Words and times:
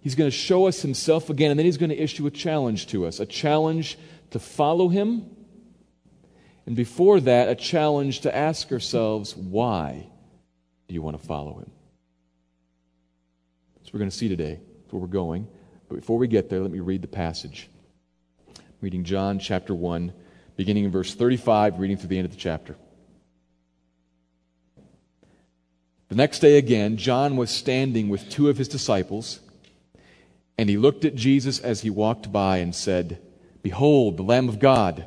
he's 0.00 0.14
going 0.14 0.30
to 0.30 0.36
show 0.36 0.66
us 0.66 0.82
himself 0.82 1.30
again, 1.30 1.50
and 1.50 1.58
then 1.58 1.66
he's 1.66 1.76
going 1.76 1.90
to 1.90 1.98
issue 1.98 2.26
a 2.26 2.30
challenge 2.30 2.86
to 2.88 3.06
us 3.06 3.20
a 3.20 3.26
challenge 3.26 3.98
to 4.30 4.38
follow 4.38 4.88
him. 4.88 5.30
And 6.66 6.76
before 6.76 7.20
that, 7.20 7.48
a 7.48 7.54
challenge 7.54 8.20
to 8.20 8.34
ask 8.34 8.72
ourselves, 8.72 9.36
why 9.36 10.06
do 10.88 10.94
you 10.94 11.02
want 11.02 11.20
to 11.20 11.26
follow 11.26 11.58
him? 11.58 11.70
So 13.82 13.90
we're 13.92 13.98
going 13.98 14.10
to 14.10 14.16
see 14.16 14.28
today. 14.28 14.60
That's 14.82 14.92
where 14.92 15.00
we're 15.00 15.08
going. 15.08 15.46
But 15.88 15.96
before 15.96 16.16
we 16.16 16.26
get 16.26 16.48
there, 16.48 16.60
let 16.60 16.70
me 16.70 16.80
read 16.80 17.02
the 17.02 17.08
passage. 17.08 17.68
reading 18.80 19.04
John 19.04 19.38
chapter 19.38 19.74
1 19.74 20.12
beginning 20.56 20.84
in 20.84 20.90
verse 20.90 21.14
35, 21.14 21.78
reading 21.78 21.96
through 21.96 22.08
the 22.08 22.18
end 22.18 22.26
of 22.26 22.30
the 22.30 22.38
chapter. 22.38 22.76
The 26.08 26.14
next 26.14 26.40
day 26.40 26.58
again, 26.58 26.96
John 26.96 27.36
was 27.36 27.50
standing 27.50 28.08
with 28.08 28.30
two 28.30 28.48
of 28.48 28.56
his 28.56 28.68
disciples, 28.68 29.40
and 30.56 30.68
he 30.68 30.76
looked 30.76 31.04
at 31.04 31.16
Jesus 31.16 31.58
as 31.58 31.80
he 31.80 31.90
walked 31.90 32.30
by 32.30 32.58
and 32.58 32.74
said, 32.74 33.20
Behold, 33.62 34.16
the 34.16 34.22
Lamb 34.22 34.48
of 34.48 34.60
God. 34.60 35.06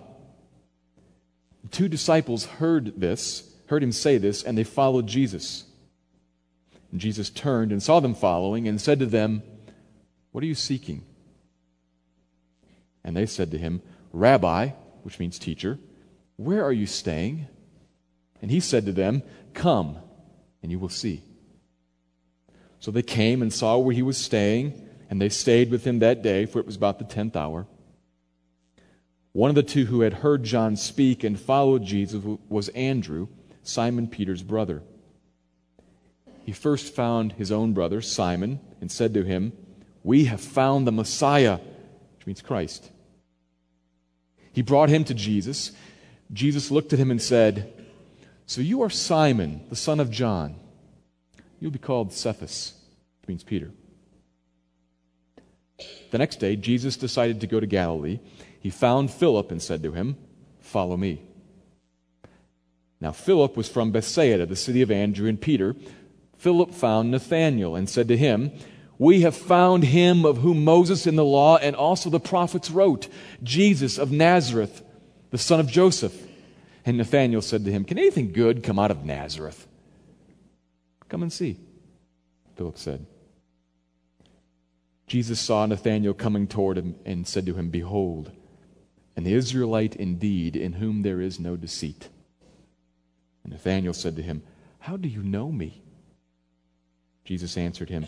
The 1.64 1.70
two 1.70 1.88
disciples 1.88 2.46
heard 2.46 3.00
this, 3.00 3.54
heard 3.68 3.84
him 3.84 3.92
say 3.92 4.18
this, 4.18 4.44
and 4.44 4.58
they 4.58 4.64
followed 4.64 5.08
Jesus. 5.08 5.66
And 6.92 7.00
Jesus 7.00 7.30
turned 7.30 7.72
and 7.72 7.82
saw 7.82 8.00
them 8.00 8.16
following 8.16 8.68
and 8.68 8.82
said 8.82 9.00
to 9.00 9.06
them, 9.06 9.44
What 10.32 10.44
are 10.44 10.48
you 10.48 10.56
seeking? 10.56 11.04
And 13.04 13.16
they 13.16 13.26
said 13.26 13.52
to 13.52 13.58
him, 13.58 13.82
Rabbi, 14.12 14.72
which 15.08 15.20
means 15.20 15.40
teacher, 15.40 15.80
where 16.36 16.62
are 16.66 16.74
you 16.74 16.86
staying? 16.86 17.48
And 18.42 18.52
he 18.52 18.60
said 18.60 18.86
to 18.88 18.92
them, 18.92 19.24
Come, 19.54 19.96
and 20.62 20.70
you 20.70 20.80
will 20.80 20.90
see. 20.90 21.24
So 22.82 22.92
they 22.92 23.04
came 23.04 23.42
and 23.42 23.54
saw 23.54 23.78
where 23.78 23.96
he 23.96 24.02
was 24.02 24.18
staying, 24.18 24.86
and 25.10 25.22
they 25.22 25.30
stayed 25.30 25.72
with 25.72 25.86
him 25.88 26.00
that 26.00 26.22
day, 26.22 26.46
for 26.46 26.60
it 26.60 26.66
was 26.66 26.76
about 26.76 27.00
the 27.00 27.06
tenth 27.06 27.38
hour. 27.38 27.68
One 29.32 29.48
of 29.48 29.56
the 29.56 29.64
two 29.64 29.86
who 29.86 30.02
had 30.02 30.16
heard 30.16 30.44
John 30.44 30.76
speak 30.76 31.24
and 31.24 31.40
followed 31.40 31.86
Jesus 31.86 32.22
was 32.50 32.68
Andrew, 32.70 33.30
Simon 33.64 34.10
Peter's 34.10 34.44
brother. 34.44 34.84
He 36.44 36.52
first 36.52 36.94
found 36.94 37.32
his 37.32 37.50
own 37.50 37.72
brother, 37.72 38.02
Simon, 38.02 38.60
and 38.82 38.92
said 38.92 39.14
to 39.14 39.24
him, 39.24 39.54
We 40.04 40.26
have 40.26 40.42
found 40.42 40.86
the 40.86 40.92
Messiah, 40.92 41.60
which 42.18 42.28
means 42.28 42.42
Christ. 42.42 42.92
He 44.58 44.64
brought 44.64 44.90
him 44.90 45.04
to 45.04 45.14
Jesus. 45.14 45.72
Jesus 46.34 46.72
looked 46.72 46.92
at 46.92 46.98
him 46.98 47.12
and 47.12 47.22
said, 47.22 47.72
So 48.48 48.60
you 48.60 48.82
are 48.82 48.90
Simon, 48.90 49.62
the 49.70 49.76
son 49.76 50.00
of 50.00 50.10
John. 50.10 50.56
You'll 51.60 51.70
be 51.70 51.78
called 51.78 52.12
Cephas, 52.12 52.74
which 53.22 53.28
means 53.28 53.44
Peter. 53.44 53.70
The 56.10 56.18
next 56.18 56.40
day, 56.40 56.56
Jesus 56.56 56.98
decided 56.98 57.40
to 57.42 57.46
go 57.46 57.60
to 57.60 57.68
Galilee. 57.68 58.20
He 58.60 58.72
found 58.72 59.12
Philip 59.12 59.52
and 59.52 59.62
said 59.62 59.84
to 59.84 59.92
him, 59.92 60.18
Follow 60.60 60.98
me. 60.98 61.22
Now, 63.00 63.12
Philip 63.12 63.56
was 63.56 63.70
from 63.70 63.92
Bethsaida, 63.92 64.48
the 64.48 64.56
city 64.56 64.82
of 64.82 64.90
Andrew 64.90 65.30
and 65.30 65.40
Peter. 65.40 65.76
Philip 66.40 66.74
found 66.74 67.12
Nathanael 67.12 67.76
and 67.76 67.88
said 67.88 68.08
to 68.08 68.18
him, 68.18 68.52
we 69.00 69.22
have 69.22 69.36
found 69.36 69.84
him 69.84 70.26
of 70.26 70.38
whom 70.38 70.64
Moses 70.64 71.06
in 71.06 71.16
the 71.16 71.26
law 71.26 71.58
and 71.58 71.76
also 71.76 72.10
the 72.10 72.20
prophets 72.20 72.72
wrote, 72.72 73.08
Jesus 73.44 73.98
of 73.98 74.12
Nazareth, 74.12 74.84
the 75.30 75.38
son 75.38 75.60
of 75.60 75.68
Joseph. 75.68 76.16
And 76.86 76.98
Nathanael 76.98 77.42
said 77.42 77.66
to 77.66 77.72
him, 77.72 77.84
Can 77.84 78.00
anything 78.00 78.32
good 78.32 78.64
come 78.64 78.80
out 78.80 78.92
of 78.92 79.06
Nazareth? 79.06 79.68
Come 81.10 81.22
and 81.22 81.32
see, 81.32 81.58
Philip 82.56 82.78
said. 82.78 83.06
Jesus 85.06 85.40
saw 85.40 85.66
Nathanael 85.66 86.14
coming 86.14 86.48
toward 86.48 86.78
him 86.78 86.96
and 87.06 87.28
said 87.28 87.46
to 87.46 87.54
him, 87.54 87.70
Behold, 87.70 88.32
an 89.16 89.26
Israelite 89.26 89.96
indeed, 89.96 90.56
in 90.56 90.74
whom 90.74 91.02
there 91.02 91.22
is 91.22 91.40
no 91.40 91.56
deceit. 91.56 92.10
And 93.44 93.54
Nathanael 93.54 93.94
said 93.94 94.16
to 94.16 94.22
him, 94.22 94.44
How 94.80 94.98
do 94.98 95.08
you 95.08 95.24
know 95.24 95.52
me? 95.52 95.82
Jesus 97.24 97.58
answered 97.58 97.90
him, 97.90 98.08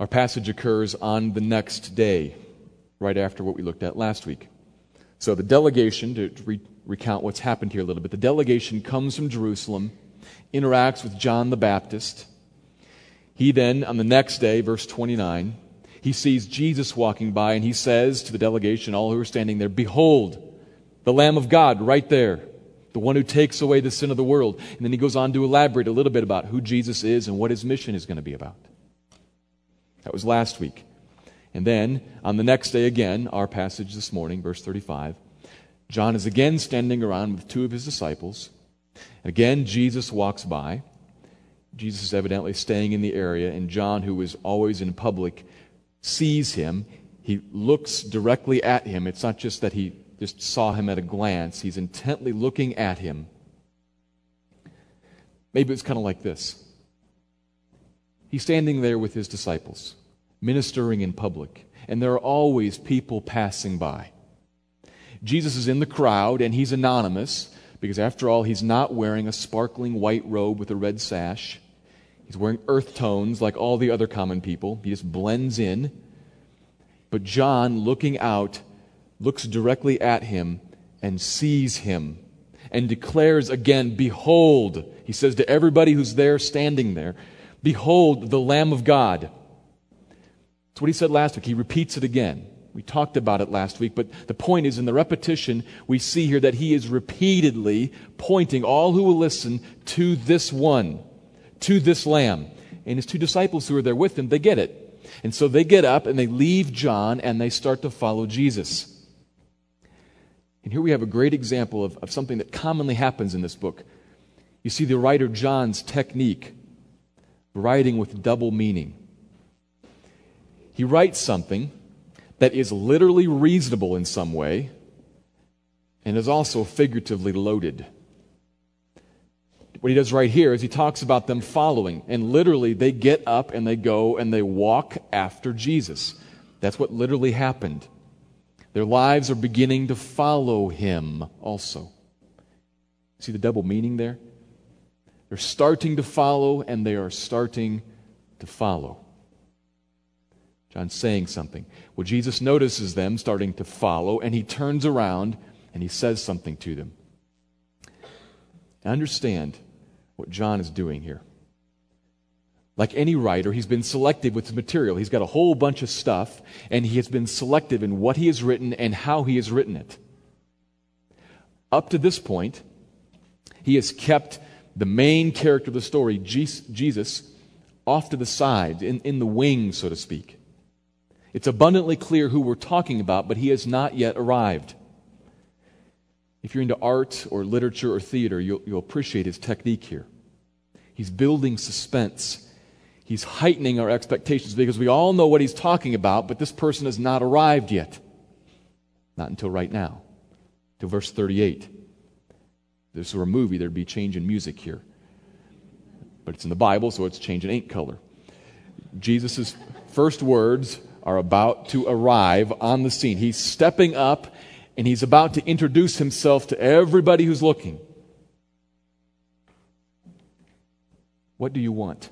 Our 0.00 0.06
passage 0.06 0.48
occurs 0.48 0.94
on 0.94 1.32
the 1.32 1.40
next 1.40 1.94
day, 1.94 2.36
right 3.00 3.16
after 3.16 3.42
what 3.42 3.56
we 3.56 3.62
looked 3.62 3.82
at 3.82 3.96
last 3.96 4.26
week. 4.26 4.48
So 5.18 5.34
the 5.34 5.42
delegation, 5.42 6.14
to 6.14 6.32
re- 6.44 6.60
recount 6.86 7.24
what's 7.24 7.40
happened 7.40 7.72
here 7.72 7.80
a 7.80 7.84
little 7.84 8.02
bit, 8.02 8.10
the 8.12 8.16
delegation 8.16 8.80
comes 8.80 9.16
from 9.16 9.28
Jerusalem, 9.28 9.92
interacts 10.54 11.02
with 11.02 11.18
John 11.18 11.50
the 11.50 11.56
Baptist 11.56 12.26
he 13.38 13.52
then, 13.52 13.84
on 13.84 13.98
the 13.98 14.04
next 14.04 14.38
day, 14.38 14.62
verse 14.62 14.84
29, 14.84 15.56
he 16.00 16.12
sees 16.12 16.44
Jesus 16.44 16.96
walking 16.96 17.30
by 17.30 17.52
and 17.52 17.62
he 17.62 17.72
says 17.72 18.24
to 18.24 18.32
the 18.32 18.38
delegation, 18.38 18.96
all 18.96 19.12
who 19.12 19.20
are 19.20 19.24
standing 19.24 19.58
there, 19.58 19.68
Behold, 19.68 20.58
the 21.04 21.12
Lamb 21.12 21.36
of 21.36 21.48
God 21.48 21.80
right 21.80 22.06
there, 22.08 22.40
the 22.94 22.98
one 22.98 23.14
who 23.14 23.22
takes 23.22 23.60
away 23.60 23.78
the 23.78 23.92
sin 23.92 24.10
of 24.10 24.16
the 24.16 24.24
world. 24.24 24.60
And 24.72 24.80
then 24.80 24.90
he 24.90 24.98
goes 24.98 25.14
on 25.14 25.32
to 25.34 25.44
elaborate 25.44 25.86
a 25.86 25.92
little 25.92 26.10
bit 26.10 26.24
about 26.24 26.46
who 26.46 26.60
Jesus 26.60 27.04
is 27.04 27.28
and 27.28 27.38
what 27.38 27.52
his 27.52 27.64
mission 27.64 27.94
is 27.94 28.06
going 28.06 28.16
to 28.16 28.22
be 28.22 28.32
about. 28.32 28.56
That 30.08 30.14
was 30.14 30.24
last 30.24 30.58
week. 30.58 30.86
And 31.52 31.66
then, 31.66 32.00
on 32.24 32.38
the 32.38 32.42
next 32.42 32.70
day 32.70 32.86
again, 32.86 33.28
our 33.28 33.46
passage 33.46 33.94
this 33.94 34.10
morning, 34.10 34.40
verse 34.40 34.64
35, 34.64 35.16
John 35.90 36.16
is 36.16 36.24
again 36.24 36.58
standing 36.58 37.02
around 37.02 37.34
with 37.34 37.46
two 37.46 37.62
of 37.62 37.72
his 37.72 37.84
disciples. 37.84 38.48
Again, 39.22 39.66
Jesus 39.66 40.10
walks 40.10 40.46
by. 40.46 40.82
Jesus 41.76 42.04
is 42.04 42.14
evidently 42.14 42.54
staying 42.54 42.92
in 42.92 43.02
the 43.02 43.12
area, 43.12 43.52
and 43.52 43.68
John, 43.68 44.00
who 44.00 44.18
is 44.22 44.34
always 44.44 44.80
in 44.80 44.94
public, 44.94 45.46
sees 46.00 46.54
him. 46.54 46.86
He 47.20 47.42
looks 47.52 48.02
directly 48.02 48.62
at 48.62 48.86
him. 48.86 49.06
It's 49.06 49.22
not 49.22 49.36
just 49.36 49.60
that 49.60 49.74
he 49.74 49.92
just 50.18 50.40
saw 50.40 50.72
him 50.72 50.88
at 50.88 50.96
a 50.96 51.02
glance, 51.02 51.60
he's 51.60 51.76
intently 51.76 52.32
looking 52.32 52.76
at 52.76 52.98
him. 52.98 53.26
Maybe 55.52 55.74
it's 55.74 55.82
kind 55.82 55.98
of 55.98 56.04
like 56.04 56.22
this 56.22 56.64
He's 58.28 58.42
standing 58.42 58.82
there 58.82 58.98
with 58.98 59.14
his 59.14 59.28
disciples, 59.28 59.94
ministering 60.40 61.00
in 61.00 61.12
public, 61.12 61.70
and 61.86 62.02
there 62.02 62.12
are 62.12 62.18
always 62.18 62.76
people 62.78 63.22
passing 63.22 63.78
by. 63.78 64.10
Jesus 65.24 65.56
is 65.56 65.68
in 65.68 65.80
the 65.80 65.86
crowd, 65.86 66.40
and 66.40 66.54
he's 66.54 66.72
anonymous 66.72 67.54
because, 67.80 67.98
after 67.98 68.28
all, 68.28 68.42
he's 68.42 68.62
not 68.62 68.94
wearing 68.94 69.26
a 69.26 69.32
sparkling 69.32 69.94
white 69.94 70.24
robe 70.26 70.58
with 70.58 70.70
a 70.70 70.76
red 70.76 71.00
sash. 71.00 71.58
He's 72.26 72.36
wearing 72.36 72.58
earth 72.68 72.94
tones 72.94 73.40
like 73.40 73.56
all 73.56 73.78
the 73.78 73.90
other 73.90 74.06
common 74.06 74.40
people. 74.40 74.80
He 74.84 74.90
just 74.90 75.10
blends 75.10 75.58
in. 75.58 75.90
But 77.10 77.24
John, 77.24 77.80
looking 77.80 78.18
out, 78.18 78.60
looks 79.18 79.44
directly 79.44 80.00
at 80.00 80.24
him 80.24 80.60
and 81.00 81.20
sees 81.20 81.78
him 81.78 82.18
and 82.70 82.88
declares 82.88 83.48
again, 83.48 83.96
Behold, 83.96 84.84
he 85.04 85.12
says 85.12 85.36
to 85.36 85.48
everybody 85.48 85.92
who's 85.92 86.16
there 86.16 86.38
standing 86.38 86.94
there, 86.94 87.16
Behold, 87.62 88.30
the 88.30 88.40
Lamb 88.40 88.72
of 88.72 88.84
God. 88.84 89.30
That's 90.68 90.80
what 90.80 90.88
he 90.88 90.92
said 90.92 91.10
last 91.10 91.36
week. 91.36 91.46
He 91.46 91.54
repeats 91.54 91.96
it 91.96 92.04
again. 92.04 92.46
We 92.72 92.82
talked 92.82 93.16
about 93.16 93.40
it 93.40 93.50
last 93.50 93.80
week, 93.80 93.94
but 93.94 94.08
the 94.28 94.34
point 94.34 94.66
is 94.66 94.78
in 94.78 94.84
the 94.84 94.92
repetition, 94.92 95.64
we 95.88 95.98
see 95.98 96.26
here 96.26 96.38
that 96.38 96.54
he 96.54 96.74
is 96.74 96.86
repeatedly 96.86 97.92
pointing 98.18 98.62
all 98.62 98.92
who 98.92 99.02
will 99.02 99.18
listen 99.18 99.60
to 99.86 100.14
this 100.14 100.52
one 100.52 101.02
to 101.60 101.80
this 101.80 102.06
lamb. 102.06 102.46
And 102.86 102.96
his 102.96 103.06
two 103.06 103.18
disciples 103.18 103.68
who 103.68 103.76
are 103.76 103.82
there 103.82 103.96
with 103.96 104.18
him, 104.18 104.28
they 104.28 104.38
get 104.38 104.58
it. 104.58 104.84
And 105.22 105.34
so 105.34 105.48
they 105.48 105.64
get 105.64 105.84
up 105.84 106.06
and 106.06 106.18
they 106.18 106.26
leave 106.26 106.72
John 106.72 107.20
and 107.20 107.40
they 107.40 107.50
start 107.50 107.82
to 107.82 107.90
follow 107.90 108.26
Jesus. 108.26 108.94
And 110.62 110.72
here 110.72 110.82
we 110.82 110.90
have 110.90 111.02
a 111.02 111.06
great 111.06 111.34
example 111.34 111.84
of, 111.84 111.96
of 111.98 112.10
something 112.10 112.38
that 112.38 112.52
commonly 112.52 112.94
happens 112.94 113.34
in 113.34 113.40
this 113.40 113.56
book. 113.56 113.84
You 114.62 114.70
see 114.70 114.84
the 114.84 114.98
writer 114.98 115.28
John's 115.28 115.82
technique, 115.82 116.54
writing 117.58 117.98
with 117.98 118.22
double 118.22 118.50
meaning. 118.50 118.94
He 120.72 120.84
writes 120.84 121.18
something 121.18 121.72
that 122.38 122.54
is 122.54 122.70
literally 122.70 123.26
reasonable 123.26 123.96
in 123.96 124.04
some 124.04 124.32
way 124.32 124.70
and 126.04 126.16
is 126.16 126.28
also 126.28 126.64
figuratively 126.64 127.32
loaded 127.32 127.84
what 129.80 129.90
he 129.90 129.94
does 129.94 130.12
right 130.12 130.30
here 130.30 130.52
is 130.52 130.60
he 130.60 130.68
talks 130.68 131.02
about 131.02 131.26
them 131.26 131.40
following. 131.40 132.02
And 132.08 132.32
literally, 132.32 132.72
they 132.72 132.92
get 132.92 133.22
up 133.26 133.52
and 133.52 133.66
they 133.66 133.76
go 133.76 134.16
and 134.16 134.32
they 134.32 134.42
walk 134.42 134.96
after 135.12 135.52
Jesus. 135.52 136.14
That's 136.60 136.78
what 136.78 136.92
literally 136.92 137.32
happened. 137.32 137.86
Their 138.72 138.84
lives 138.84 139.30
are 139.30 139.36
beginning 139.36 139.88
to 139.88 139.96
follow 139.96 140.68
him 140.68 141.24
also. 141.40 141.90
See 143.20 143.32
the 143.32 143.38
double 143.38 143.62
meaning 143.62 143.96
there? 143.96 144.18
They're 145.28 145.38
starting 145.38 145.96
to 145.96 146.02
follow 146.02 146.62
and 146.62 146.86
they 146.86 146.94
are 146.94 147.10
starting 147.10 147.82
to 148.38 148.46
follow. 148.46 149.04
John's 150.70 150.94
saying 150.94 151.26
something. 151.26 151.66
Well, 151.96 152.04
Jesus 152.04 152.40
notices 152.40 152.94
them 152.94 153.18
starting 153.18 153.54
to 153.54 153.64
follow 153.64 154.20
and 154.20 154.34
he 154.34 154.42
turns 154.42 154.86
around 154.86 155.36
and 155.74 155.82
he 155.82 155.88
says 155.88 156.22
something 156.22 156.56
to 156.58 156.74
them. 156.74 156.92
understand, 158.84 159.58
what 160.16 160.30
John 160.30 160.60
is 160.60 160.70
doing 160.70 161.02
here. 161.02 161.20
Like 162.76 162.94
any 162.94 163.14
writer, 163.16 163.52
he's 163.52 163.66
been 163.66 163.82
selective 163.82 164.34
with 164.34 164.46
his 164.46 164.54
material. 164.54 164.96
He's 164.96 165.08
got 165.08 165.22
a 165.22 165.26
whole 165.26 165.54
bunch 165.54 165.82
of 165.82 165.90
stuff, 165.90 166.40
and 166.70 166.86
he 166.86 166.96
has 166.96 167.08
been 167.08 167.26
selective 167.26 167.82
in 167.82 167.98
what 167.98 168.16
he 168.16 168.28
has 168.28 168.42
written 168.42 168.72
and 168.72 168.94
how 168.94 169.24
he 169.24 169.36
has 169.36 169.50
written 169.50 169.76
it. 169.76 169.98
Up 171.70 171.90
to 171.90 171.98
this 171.98 172.18
point, 172.18 172.62
he 173.62 173.74
has 173.74 173.92
kept 173.92 174.38
the 174.78 174.86
main 174.86 175.32
character 175.32 175.70
of 175.70 175.74
the 175.74 175.80
story, 175.80 176.18
Jesus, 176.18 177.22
off 177.84 178.10
to 178.10 178.16
the 178.16 178.24
side, 178.24 178.80
in, 178.80 179.00
in 179.00 179.18
the 179.18 179.26
wings, 179.26 179.78
so 179.78 179.88
to 179.88 179.96
speak. 179.96 180.38
It's 181.32 181.48
abundantly 181.48 181.96
clear 181.96 182.28
who 182.28 182.40
we're 182.40 182.54
talking 182.54 183.00
about, 183.00 183.26
but 183.26 183.38
he 183.38 183.48
has 183.48 183.66
not 183.66 183.96
yet 183.96 184.16
arrived. 184.16 184.74
If 186.44 186.54
you're 186.54 186.62
into 186.62 186.78
art 186.80 187.26
or 187.30 187.44
literature 187.44 187.92
or 187.92 187.98
theater, 187.98 188.40
you'll, 188.40 188.62
you'll 188.66 188.78
appreciate 188.78 189.26
his 189.26 189.36
technique 189.36 189.82
here. 189.82 190.06
He's 190.94 191.10
building 191.10 191.58
suspense. 191.58 192.48
He's 193.04 193.24
heightening 193.24 193.80
our 193.80 193.90
expectations 193.90 194.54
because 194.54 194.78
we 194.78 194.86
all 194.86 195.12
know 195.12 195.26
what 195.26 195.40
he's 195.40 195.54
talking 195.54 195.96
about, 195.96 196.28
but 196.28 196.38
this 196.38 196.52
person 196.52 196.86
has 196.86 197.00
not 197.00 197.20
arrived 197.20 197.72
yet. 197.72 197.98
Not 199.16 199.28
until 199.28 199.50
right 199.50 199.70
now, 199.70 200.02
till 200.78 200.88
verse 200.88 201.10
38. 201.10 201.77
This 202.98 203.14
were 203.14 203.22
a 203.22 203.26
movie, 203.26 203.58
there'd 203.58 203.72
be 203.72 203.84
change 203.84 204.16
in 204.16 204.26
music 204.26 204.58
here. 204.58 204.82
But 206.24 206.34
it's 206.34 206.44
in 206.44 206.50
the 206.50 206.56
Bible, 206.56 206.90
so 206.90 207.04
it's 207.04 207.18
change 207.18 207.44
in 207.44 207.50
ink 207.50 207.68
color. 207.68 207.98
Jesus' 208.98 209.56
first 209.88 210.20
words 210.20 210.80
are 211.04 211.16
about 211.16 211.68
to 211.68 211.86
arrive 211.86 212.52
on 212.60 212.82
the 212.82 212.90
scene. 212.90 213.16
He's 213.16 213.36
stepping 213.36 213.94
up 213.94 214.34
and 214.76 214.86
he's 214.86 215.02
about 215.02 215.34
to 215.34 215.46
introduce 215.46 215.98
himself 215.98 216.48
to 216.48 216.60
everybody 216.60 217.24
who's 217.24 217.42
looking. 217.42 217.78
What 221.36 221.52
do 221.52 221.60
you 221.60 221.70
want? 221.70 222.10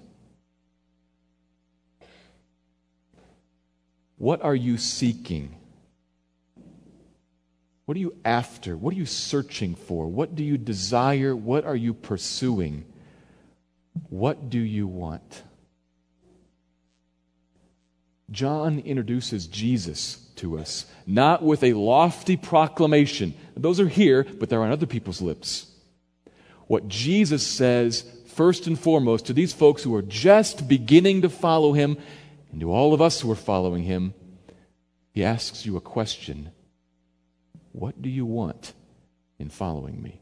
What 4.19 4.43
are 4.43 4.55
you 4.55 4.79
seeking? 4.79 5.57
What 7.87 7.97
are 7.97 8.01
you 8.01 8.17
after? 8.25 8.77
What 8.77 8.95
are 8.95 8.97
you 8.97 9.07
searching 9.07 9.77
for? 9.77 10.09
What 10.09 10.35
do 10.35 10.43
you 10.43 10.59
desire? 10.59 11.35
What 11.35 11.65
are 11.65 11.77
you 11.77 11.95
pursuing? 11.95 12.85
What 14.11 14.51
do 14.51 14.59
you 14.59 14.89
want? 14.89 15.43
John 18.31 18.81
introduces 18.81 19.47
Jesus 19.47 20.17
to 20.37 20.59
us, 20.59 20.87
not 21.07 21.45
with 21.45 21.63
a 21.63 21.75
lofty 21.75 22.37
proclamation. 22.37 23.35
Those 23.57 23.79
are 23.79 23.89
here, 23.89 24.27
but 24.39 24.51
they're 24.51 24.63
on 24.63 24.73
other 24.73 24.87
people's 24.87 25.23
lips. 25.23 25.69
What 26.67 26.89
Jesus 26.89 27.47
says, 27.47 28.05
first 28.27 28.67
and 28.67 28.79
foremost, 28.79 29.27
to 29.27 29.33
these 29.33 29.53
folks 29.53 29.85
who 29.85 29.95
are 29.95 30.03
just 30.03 30.67
beginning 30.67 31.23
to 31.23 31.29
follow 31.29 31.73
him, 31.73 31.97
and 32.51 32.61
to 32.61 32.73
all 32.73 32.93
of 32.93 33.01
us 33.01 33.21
who 33.21 33.31
are 33.31 33.37
following 33.37 33.85
him, 33.85 34.13
he 35.13 35.23
asks 35.23 35.65
you 35.65 35.77
a 35.77 35.81
question 35.81 36.51
What 37.77 38.01
do 38.01 38.09
you 38.09 38.25
want 38.25 38.73
in 39.39 39.51
following 39.51 40.03
me? 40.03 40.19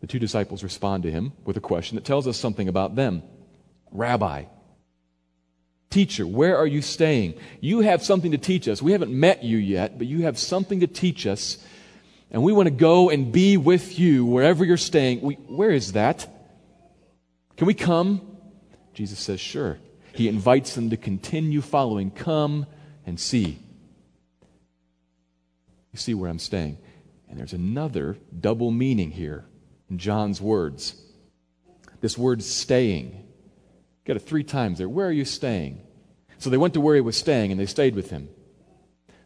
The 0.00 0.06
two 0.06 0.18
disciples 0.18 0.62
respond 0.62 1.02
to 1.02 1.10
him 1.10 1.34
with 1.44 1.58
a 1.58 1.60
question 1.60 1.96
that 1.96 2.06
tells 2.06 2.26
us 2.26 2.38
something 2.38 2.66
about 2.66 2.96
them 2.96 3.22
Rabbi, 3.92 4.44
teacher, 5.90 6.26
where 6.26 6.56
are 6.56 6.66
you 6.66 6.80
staying? 6.80 7.34
You 7.60 7.80
have 7.80 8.02
something 8.02 8.30
to 8.30 8.38
teach 8.38 8.68
us. 8.68 8.80
We 8.80 8.92
haven't 8.92 9.12
met 9.12 9.44
you 9.44 9.58
yet, 9.58 9.98
but 9.98 10.06
you 10.06 10.22
have 10.22 10.38
something 10.38 10.80
to 10.80 10.86
teach 10.86 11.26
us, 11.26 11.58
and 12.30 12.42
we 12.42 12.54
want 12.54 12.68
to 12.68 12.74
go 12.74 13.10
and 13.10 13.30
be 13.30 13.58
with 13.58 13.98
you 13.98 14.24
wherever 14.24 14.64
you're 14.64 14.78
staying. 14.78 15.20
We, 15.20 15.34
where 15.34 15.72
is 15.72 15.92
that? 15.92 16.26
Can 17.58 17.66
we 17.66 17.74
come? 17.74 18.22
Jesus 18.94 19.18
says, 19.18 19.40
Sure. 19.40 19.76
He 20.14 20.26
invites 20.26 20.74
them 20.74 20.88
to 20.88 20.96
continue 20.96 21.60
following. 21.60 22.10
Come 22.10 22.64
and 23.04 23.20
see. 23.20 23.58
You 25.96 26.00
see 26.00 26.12
where 26.12 26.28
I'm 26.28 26.38
staying. 26.38 26.76
And 27.26 27.38
there's 27.38 27.54
another 27.54 28.18
double 28.38 28.70
meaning 28.70 29.12
here 29.12 29.46
in 29.88 29.96
John's 29.96 30.42
words. 30.42 30.94
This 32.02 32.18
word 32.18 32.42
staying. 32.42 33.24
Got 34.04 34.18
it 34.18 34.20
three 34.20 34.44
times 34.44 34.76
there. 34.76 34.90
Where 34.90 35.06
are 35.06 35.12
you 35.12 35.24
staying? 35.24 35.80
So 36.36 36.50
they 36.50 36.58
went 36.58 36.74
to 36.74 36.82
where 36.82 36.96
he 36.96 37.00
was 37.00 37.16
staying 37.16 37.50
and 37.50 37.58
they 37.58 37.64
stayed 37.64 37.94
with 37.94 38.10
him. 38.10 38.28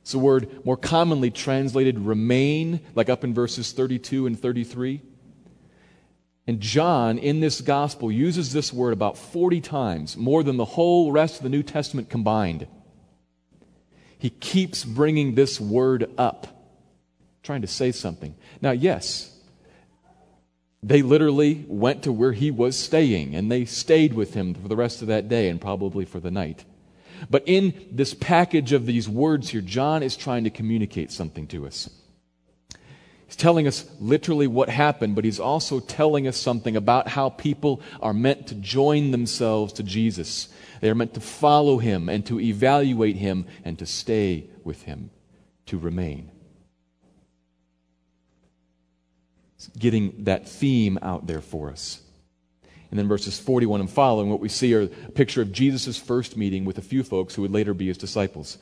It's 0.02 0.14
a 0.14 0.18
word 0.20 0.64
more 0.64 0.76
commonly 0.76 1.32
translated 1.32 1.98
remain, 1.98 2.78
like 2.94 3.08
up 3.08 3.24
in 3.24 3.34
verses 3.34 3.72
32 3.72 4.26
and 4.26 4.38
33. 4.38 5.02
And 6.46 6.60
John, 6.60 7.18
in 7.18 7.40
this 7.40 7.60
gospel, 7.60 8.12
uses 8.12 8.52
this 8.52 8.72
word 8.72 8.92
about 8.92 9.18
40 9.18 9.60
times, 9.60 10.16
more 10.16 10.44
than 10.44 10.56
the 10.56 10.64
whole 10.64 11.10
rest 11.10 11.38
of 11.38 11.42
the 11.42 11.48
New 11.48 11.64
Testament 11.64 12.08
combined. 12.08 12.68
He 14.20 14.30
keeps 14.30 14.84
bringing 14.84 15.34
this 15.34 15.60
word 15.60 16.08
up, 16.16 16.59
trying 17.42 17.62
to 17.62 17.66
say 17.66 17.92
something. 17.92 18.34
Now, 18.60 18.72
yes, 18.72 19.34
they 20.82 21.02
literally 21.02 21.64
went 21.68 22.02
to 22.04 22.12
where 22.12 22.32
he 22.32 22.50
was 22.50 22.76
staying, 22.78 23.34
and 23.34 23.50
they 23.50 23.64
stayed 23.64 24.14
with 24.14 24.34
him 24.34 24.54
for 24.54 24.68
the 24.68 24.76
rest 24.76 25.02
of 25.02 25.08
that 25.08 25.28
day 25.28 25.48
and 25.48 25.60
probably 25.60 26.04
for 26.04 26.20
the 26.20 26.30
night. 26.30 26.64
But 27.28 27.42
in 27.46 27.88
this 27.90 28.14
package 28.14 28.72
of 28.72 28.86
these 28.86 29.08
words 29.08 29.50
here, 29.50 29.60
John 29.60 30.02
is 30.02 30.16
trying 30.16 30.44
to 30.44 30.50
communicate 30.50 31.12
something 31.12 31.46
to 31.48 31.66
us. 31.66 31.90
He's 33.26 33.36
telling 33.36 33.66
us 33.66 33.84
literally 34.00 34.46
what 34.46 34.68
happened, 34.68 35.14
but 35.14 35.24
he's 35.24 35.38
also 35.38 35.80
telling 35.80 36.26
us 36.26 36.36
something 36.36 36.76
about 36.76 37.08
how 37.08 37.28
people 37.28 37.80
are 38.00 38.14
meant 38.14 38.48
to 38.48 38.54
join 38.54 39.10
themselves 39.10 39.74
to 39.74 39.82
Jesus. 39.82 40.48
They 40.80 40.90
are 40.90 40.94
meant 40.94 41.14
to 41.14 41.20
follow 41.20 41.78
him 41.78 42.08
and 42.08 42.24
to 42.26 42.40
evaluate 42.40 43.16
him 43.16 43.46
and 43.64 43.78
to 43.78 43.86
stay 43.86 44.46
with 44.64 44.82
him, 44.82 45.10
to 45.66 45.78
remain. 45.78 46.29
Getting 49.78 50.24
that 50.24 50.48
theme 50.48 50.98
out 51.02 51.26
there 51.26 51.40
for 51.40 51.70
us. 51.70 52.00
And 52.90 52.98
then 52.98 53.08
verses 53.08 53.38
41 53.38 53.80
and 53.80 53.90
following, 53.90 54.30
what 54.30 54.40
we 54.40 54.48
see 54.48 54.74
are 54.74 54.82
a 54.82 54.88
picture 54.88 55.42
of 55.42 55.52
Jesus' 55.52 55.96
first 55.96 56.36
meeting 56.36 56.64
with 56.64 56.78
a 56.78 56.82
few 56.82 57.02
folks 57.04 57.34
who 57.34 57.42
would 57.42 57.52
later 57.52 57.72
be 57.72 57.86
his 57.86 57.98
disciples. 57.98 58.58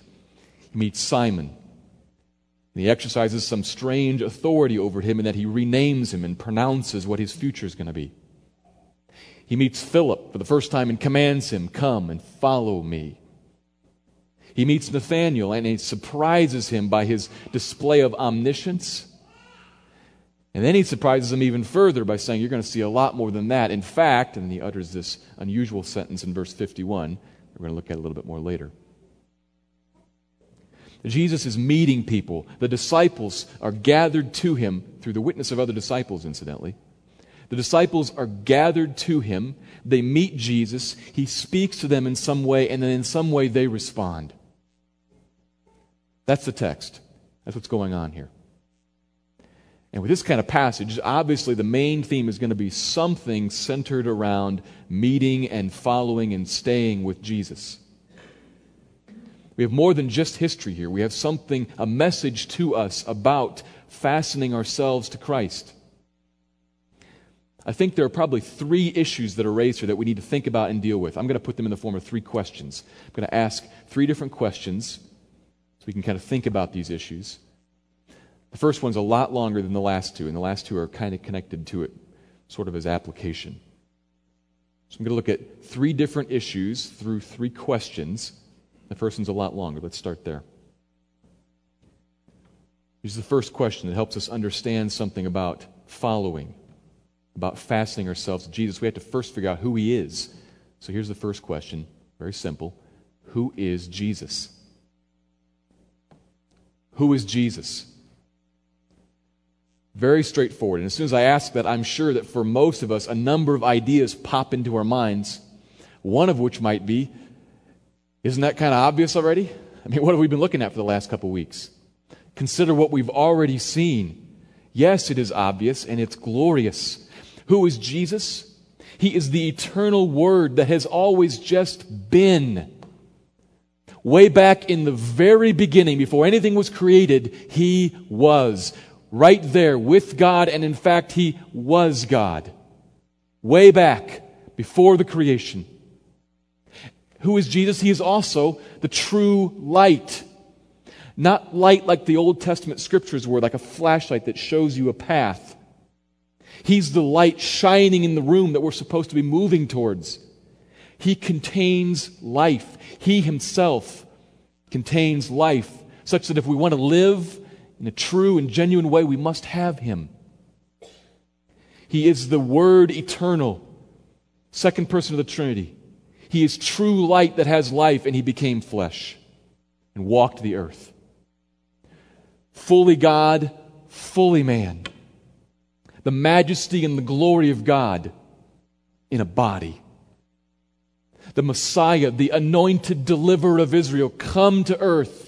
He 0.70 0.78
meets 0.78 1.00
Simon, 1.00 1.46
and 1.46 2.82
he 2.82 2.90
exercises 2.90 3.46
some 3.46 3.64
strange 3.64 4.20
authority 4.20 4.78
over 4.78 5.00
him 5.00 5.18
in 5.18 5.24
that 5.24 5.34
he 5.34 5.46
renames 5.46 6.12
him 6.12 6.24
and 6.24 6.38
pronounces 6.38 7.06
what 7.06 7.18
his 7.18 7.32
future 7.32 7.64
is 7.64 7.74
going 7.74 7.86
to 7.86 7.92
be. 7.92 8.12
He 9.46 9.56
meets 9.56 9.82
Philip 9.82 10.30
for 10.30 10.36
the 10.36 10.44
first 10.44 10.70
time 10.70 10.90
and 10.90 11.00
commands 11.00 11.50
him, 11.50 11.68
Come 11.68 12.10
and 12.10 12.20
follow 12.20 12.82
me. 12.82 13.18
He 14.52 14.66
meets 14.66 14.92
Nathanael 14.92 15.54
and 15.54 15.64
he 15.64 15.78
surprises 15.78 16.68
him 16.68 16.88
by 16.88 17.06
his 17.06 17.30
display 17.50 18.00
of 18.00 18.12
omniscience. 18.14 19.07
And 20.54 20.64
then 20.64 20.74
he 20.74 20.82
surprises 20.82 21.30
them 21.30 21.42
even 21.42 21.62
further 21.62 22.04
by 22.04 22.16
saying, 22.16 22.40
You're 22.40 22.50
going 22.50 22.62
to 22.62 22.68
see 22.68 22.80
a 22.80 22.88
lot 22.88 23.14
more 23.14 23.30
than 23.30 23.48
that. 23.48 23.70
In 23.70 23.82
fact, 23.82 24.36
and 24.36 24.50
he 24.50 24.60
utters 24.60 24.92
this 24.92 25.18
unusual 25.36 25.82
sentence 25.82 26.24
in 26.24 26.34
verse 26.34 26.52
51, 26.52 27.18
we're 27.58 27.58
going 27.58 27.70
to 27.70 27.74
look 27.74 27.90
at 27.90 27.96
a 27.96 28.00
little 28.00 28.14
bit 28.14 28.24
more 28.24 28.40
later. 28.40 28.70
Jesus 31.04 31.46
is 31.46 31.56
meeting 31.56 32.04
people. 32.04 32.46
The 32.58 32.68
disciples 32.68 33.46
are 33.60 33.72
gathered 33.72 34.34
to 34.34 34.56
him 34.56 34.84
through 35.00 35.12
the 35.12 35.20
witness 35.20 35.52
of 35.52 35.60
other 35.60 35.72
disciples, 35.72 36.24
incidentally. 36.24 36.74
The 37.50 37.56
disciples 37.56 38.14
are 38.16 38.26
gathered 38.26 38.96
to 38.98 39.20
him. 39.20 39.56
They 39.84 40.02
meet 40.02 40.36
Jesus. 40.36 40.96
He 41.12 41.24
speaks 41.24 41.78
to 41.78 41.88
them 41.88 42.06
in 42.06 42.14
some 42.14 42.44
way, 42.44 42.68
and 42.68 42.82
then 42.82 42.90
in 42.90 43.04
some 43.04 43.30
way 43.30 43.48
they 43.48 43.68
respond. 43.68 44.34
That's 46.26 46.44
the 46.44 46.52
text. 46.52 47.00
That's 47.44 47.54
what's 47.54 47.68
going 47.68 47.94
on 47.94 48.12
here. 48.12 48.28
And 49.92 50.02
with 50.02 50.10
this 50.10 50.22
kind 50.22 50.38
of 50.38 50.46
passage, 50.46 50.98
obviously 51.02 51.54
the 51.54 51.64
main 51.64 52.02
theme 52.02 52.28
is 52.28 52.38
going 52.38 52.50
to 52.50 52.56
be 52.56 52.70
something 52.70 53.50
centered 53.50 54.06
around 54.06 54.62
meeting 54.88 55.48
and 55.48 55.72
following 55.72 56.34
and 56.34 56.46
staying 56.46 57.04
with 57.04 57.22
Jesus. 57.22 57.78
We 59.56 59.64
have 59.64 59.72
more 59.72 59.94
than 59.94 60.08
just 60.08 60.36
history 60.36 60.74
here. 60.74 60.88
We 60.88 61.00
have 61.00 61.12
something, 61.12 61.66
a 61.78 61.86
message 61.86 62.48
to 62.48 62.76
us 62.76 63.04
about 63.08 63.62
fastening 63.88 64.54
ourselves 64.54 65.08
to 65.08 65.18
Christ. 65.18 65.72
I 67.66 67.72
think 67.72 67.96
there 67.96 68.04
are 68.04 68.10
probably 68.10 68.40
three 68.40 68.92
issues 68.94 69.34
that 69.34 69.46
are 69.46 69.52
raised 69.52 69.80
here 69.80 69.88
that 69.88 69.96
we 69.96 70.04
need 70.04 70.16
to 70.16 70.22
think 70.22 70.46
about 70.46 70.70
and 70.70 70.80
deal 70.80 70.98
with. 70.98 71.18
I'm 71.18 71.26
going 71.26 71.34
to 71.34 71.40
put 71.40 71.56
them 71.56 71.66
in 71.66 71.70
the 71.70 71.76
form 71.76 71.94
of 71.94 72.04
three 72.04 72.20
questions. 72.20 72.84
I'm 73.06 73.12
going 73.14 73.26
to 73.26 73.34
ask 73.34 73.66
three 73.88 74.06
different 74.06 74.32
questions 74.32 75.00
so 75.78 75.84
we 75.86 75.92
can 75.92 76.02
kind 76.02 76.16
of 76.16 76.22
think 76.22 76.46
about 76.46 76.72
these 76.72 76.88
issues. 76.88 77.38
The 78.50 78.58
first 78.58 78.82
one's 78.82 78.96
a 78.96 79.00
lot 79.00 79.32
longer 79.32 79.60
than 79.60 79.72
the 79.72 79.80
last 79.80 80.16
two, 80.16 80.26
and 80.26 80.34
the 80.34 80.40
last 80.40 80.66
two 80.66 80.76
are 80.78 80.88
kind 80.88 81.14
of 81.14 81.22
connected 81.22 81.66
to 81.68 81.82
it, 81.82 81.92
sort 82.48 82.68
of 82.68 82.74
as 82.74 82.86
application. 82.86 83.60
So 84.88 84.96
I'm 84.98 85.04
going 85.04 85.10
to 85.10 85.16
look 85.16 85.28
at 85.28 85.64
three 85.64 85.92
different 85.92 86.30
issues 86.30 86.86
through 86.86 87.20
three 87.20 87.50
questions 87.50 88.32
the 88.88 88.94
first 88.94 89.18
one's 89.18 89.28
a 89.28 89.32
lot 89.32 89.54
longer. 89.54 89.80
Let's 89.80 89.98
start 89.98 90.24
there. 90.24 90.42
Here's 93.02 93.14
the 93.14 93.22
first 93.22 93.52
question 93.52 93.88
that 93.88 93.94
helps 93.94 94.16
us 94.16 94.28
understand 94.28 94.90
something 94.90 95.26
about 95.26 95.64
following, 95.86 96.54
about 97.36 97.58
fastening 97.58 98.08
ourselves 98.08 98.44
to 98.46 98.50
Jesus. 98.50 98.80
We 98.80 98.86
have 98.86 98.94
to 98.94 99.00
first 99.00 99.34
figure 99.34 99.50
out 99.50 99.58
who 99.58 99.76
he 99.76 99.94
is. 99.94 100.34
So 100.80 100.92
here's 100.92 101.08
the 101.08 101.14
first 101.14 101.42
question 101.42 101.86
very 102.18 102.32
simple 102.32 102.74
Who 103.26 103.52
is 103.56 103.86
Jesus? 103.88 104.50
Who 106.92 107.12
is 107.12 107.24
Jesus? 107.24 107.86
Very 109.98 110.22
straightforward. 110.22 110.78
And 110.78 110.86
as 110.86 110.94
soon 110.94 111.06
as 111.06 111.12
I 111.12 111.22
ask 111.22 111.54
that, 111.54 111.66
I'm 111.66 111.82
sure 111.82 112.12
that 112.12 112.24
for 112.24 112.44
most 112.44 112.84
of 112.84 112.92
us, 112.92 113.08
a 113.08 113.16
number 113.16 113.56
of 113.56 113.64
ideas 113.64 114.14
pop 114.14 114.54
into 114.54 114.76
our 114.76 114.84
minds. 114.84 115.40
One 116.02 116.28
of 116.28 116.38
which 116.38 116.60
might 116.60 116.86
be 116.86 117.10
isn't 118.22 118.40
that 118.42 118.56
kind 118.56 118.72
of 118.72 118.78
obvious 118.78 119.16
already? 119.16 119.50
I 119.84 119.88
mean, 119.88 120.02
what 120.02 120.12
have 120.12 120.20
we 120.20 120.28
been 120.28 120.38
looking 120.38 120.62
at 120.62 120.70
for 120.70 120.78
the 120.78 120.84
last 120.84 121.10
couple 121.10 121.30
weeks? 121.30 121.70
Consider 122.36 122.74
what 122.74 122.92
we've 122.92 123.10
already 123.10 123.58
seen. 123.58 124.36
Yes, 124.72 125.10
it 125.10 125.18
is 125.18 125.32
obvious 125.32 125.84
and 125.84 125.98
it's 125.98 126.14
glorious. 126.14 127.08
Who 127.46 127.66
is 127.66 127.76
Jesus? 127.76 128.54
He 128.98 129.16
is 129.16 129.30
the 129.30 129.48
eternal 129.48 130.08
Word 130.08 130.56
that 130.56 130.68
has 130.68 130.86
always 130.86 131.38
just 131.38 132.10
been. 132.10 132.72
Way 134.04 134.28
back 134.28 134.70
in 134.70 134.84
the 134.84 134.92
very 134.92 135.52
beginning, 135.52 135.98
before 135.98 136.24
anything 136.24 136.54
was 136.54 136.70
created, 136.70 137.34
He 137.50 137.96
was 138.08 138.72
right 139.10 139.40
there 139.42 139.78
with 139.78 140.16
God, 140.16 140.48
and 140.48 140.64
in 140.64 140.74
fact, 140.74 141.12
He 141.12 141.38
was 141.52 142.04
God. 142.04 142.52
Way 143.42 143.70
back 143.70 144.56
before 144.56 144.96
the 144.96 145.04
creation. 145.04 145.64
Who 147.20 147.36
is 147.36 147.48
Jesus? 147.48 147.80
He 147.80 147.90
is 147.90 148.00
also 148.00 148.60
the 148.80 148.88
true 148.88 149.54
light. 149.58 150.24
Not 151.16 151.54
light 151.54 151.86
like 151.86 152.06
the 152.06 152.16
Old 152.16 152.40
Testament 152.40 152.80
scriptures 152.80 153.26
were, 153.26 153.40
like 153.40 153.54
a 153.54 153.58
flashlight 153.58 154.26
that 154.26 154.38
shows 154.38 154.76
you 154.76 154.88
a 154.88 154.94
path. 154.94 155.56
He's 156.62 156.92
the 156.92 157.02
light 157.02 157.40
shining 157.40 158.04
in 158.04 158.14
the 158.14 158.22
room 158.22 158.52
that 158.52 158.60
we're 158.60 158.70
supposed 158.72 159.10
to 159.10 159.16
be 159.16 159.22
moving 159.22 159.68
towards. 159.68 160.18
He 160.98 161.14
contains 161.14 162.10
life. 162.22 162.76
He 162.98 163.20
himself 163.20 164.04
contains 164.70 165.30
life, 165.30 165.72
such 166.04 166.28
that 166.28 166.38
if 166.38 166.46
we 166.46 166.56
want 166.56 166.74
to 166.74 166.80
live 166.80 167.38
in 167.80 167.86
a 167.86 167.92
true 167.92 168.38
and 168.38 168.50
genuine 168.50 168.90
way, 168.90 169.04
we 169.04 169.16
must 169.16 169.44
have 169.44 169.78
him. 169.78 170.08
He 171.86 172.08
is 172.08 172.28
the 172.28 172.40
Word 172.40 172.90
eternal, 172.90 173.64
second 174.50 174.90
person 174.90 175.14
of 175.14 175.18
the 175.18 175.32
Trinity. 175.32 175.76
He 176.28 176.44
is 176.44 176.58
true 176.58 177.06
light 177.06 177.36
that 177.36 177.46
has 177.46 177.72
life, 177.72 178.04
and 178.04 178.14
he 178.14 178.22
became 178.22 178.60
flesh 178.60 179.16
and 179.94 180.04
walked 180.04 180.42
the 180.42 180.56
earth. 180.56 180.92
Fully 182.52 182.96
God, 182.96 183.50
fully 183.88 184.42
man. 184.42 184.84
The 186.02 186.10
majesty 186.10 186.84
and 186.84 186.98
the 186.98 187.02
glory 187.02 187.50
of 187.50 187.64
God 187.64 188.12
in 189.10 189.20
a 189.20 189.24
body. 189.24 189.80
the 191.34 191.42
Messiah, 191.42 192.10
the 192.10 192.30
anointed 192.30 193.04
deliverer 193.04 193.58
of 193.58 193.74
Israel, 193.74 194.08
come 194.10 194.64
to 194.64 194.78
earth. 194.80 195.27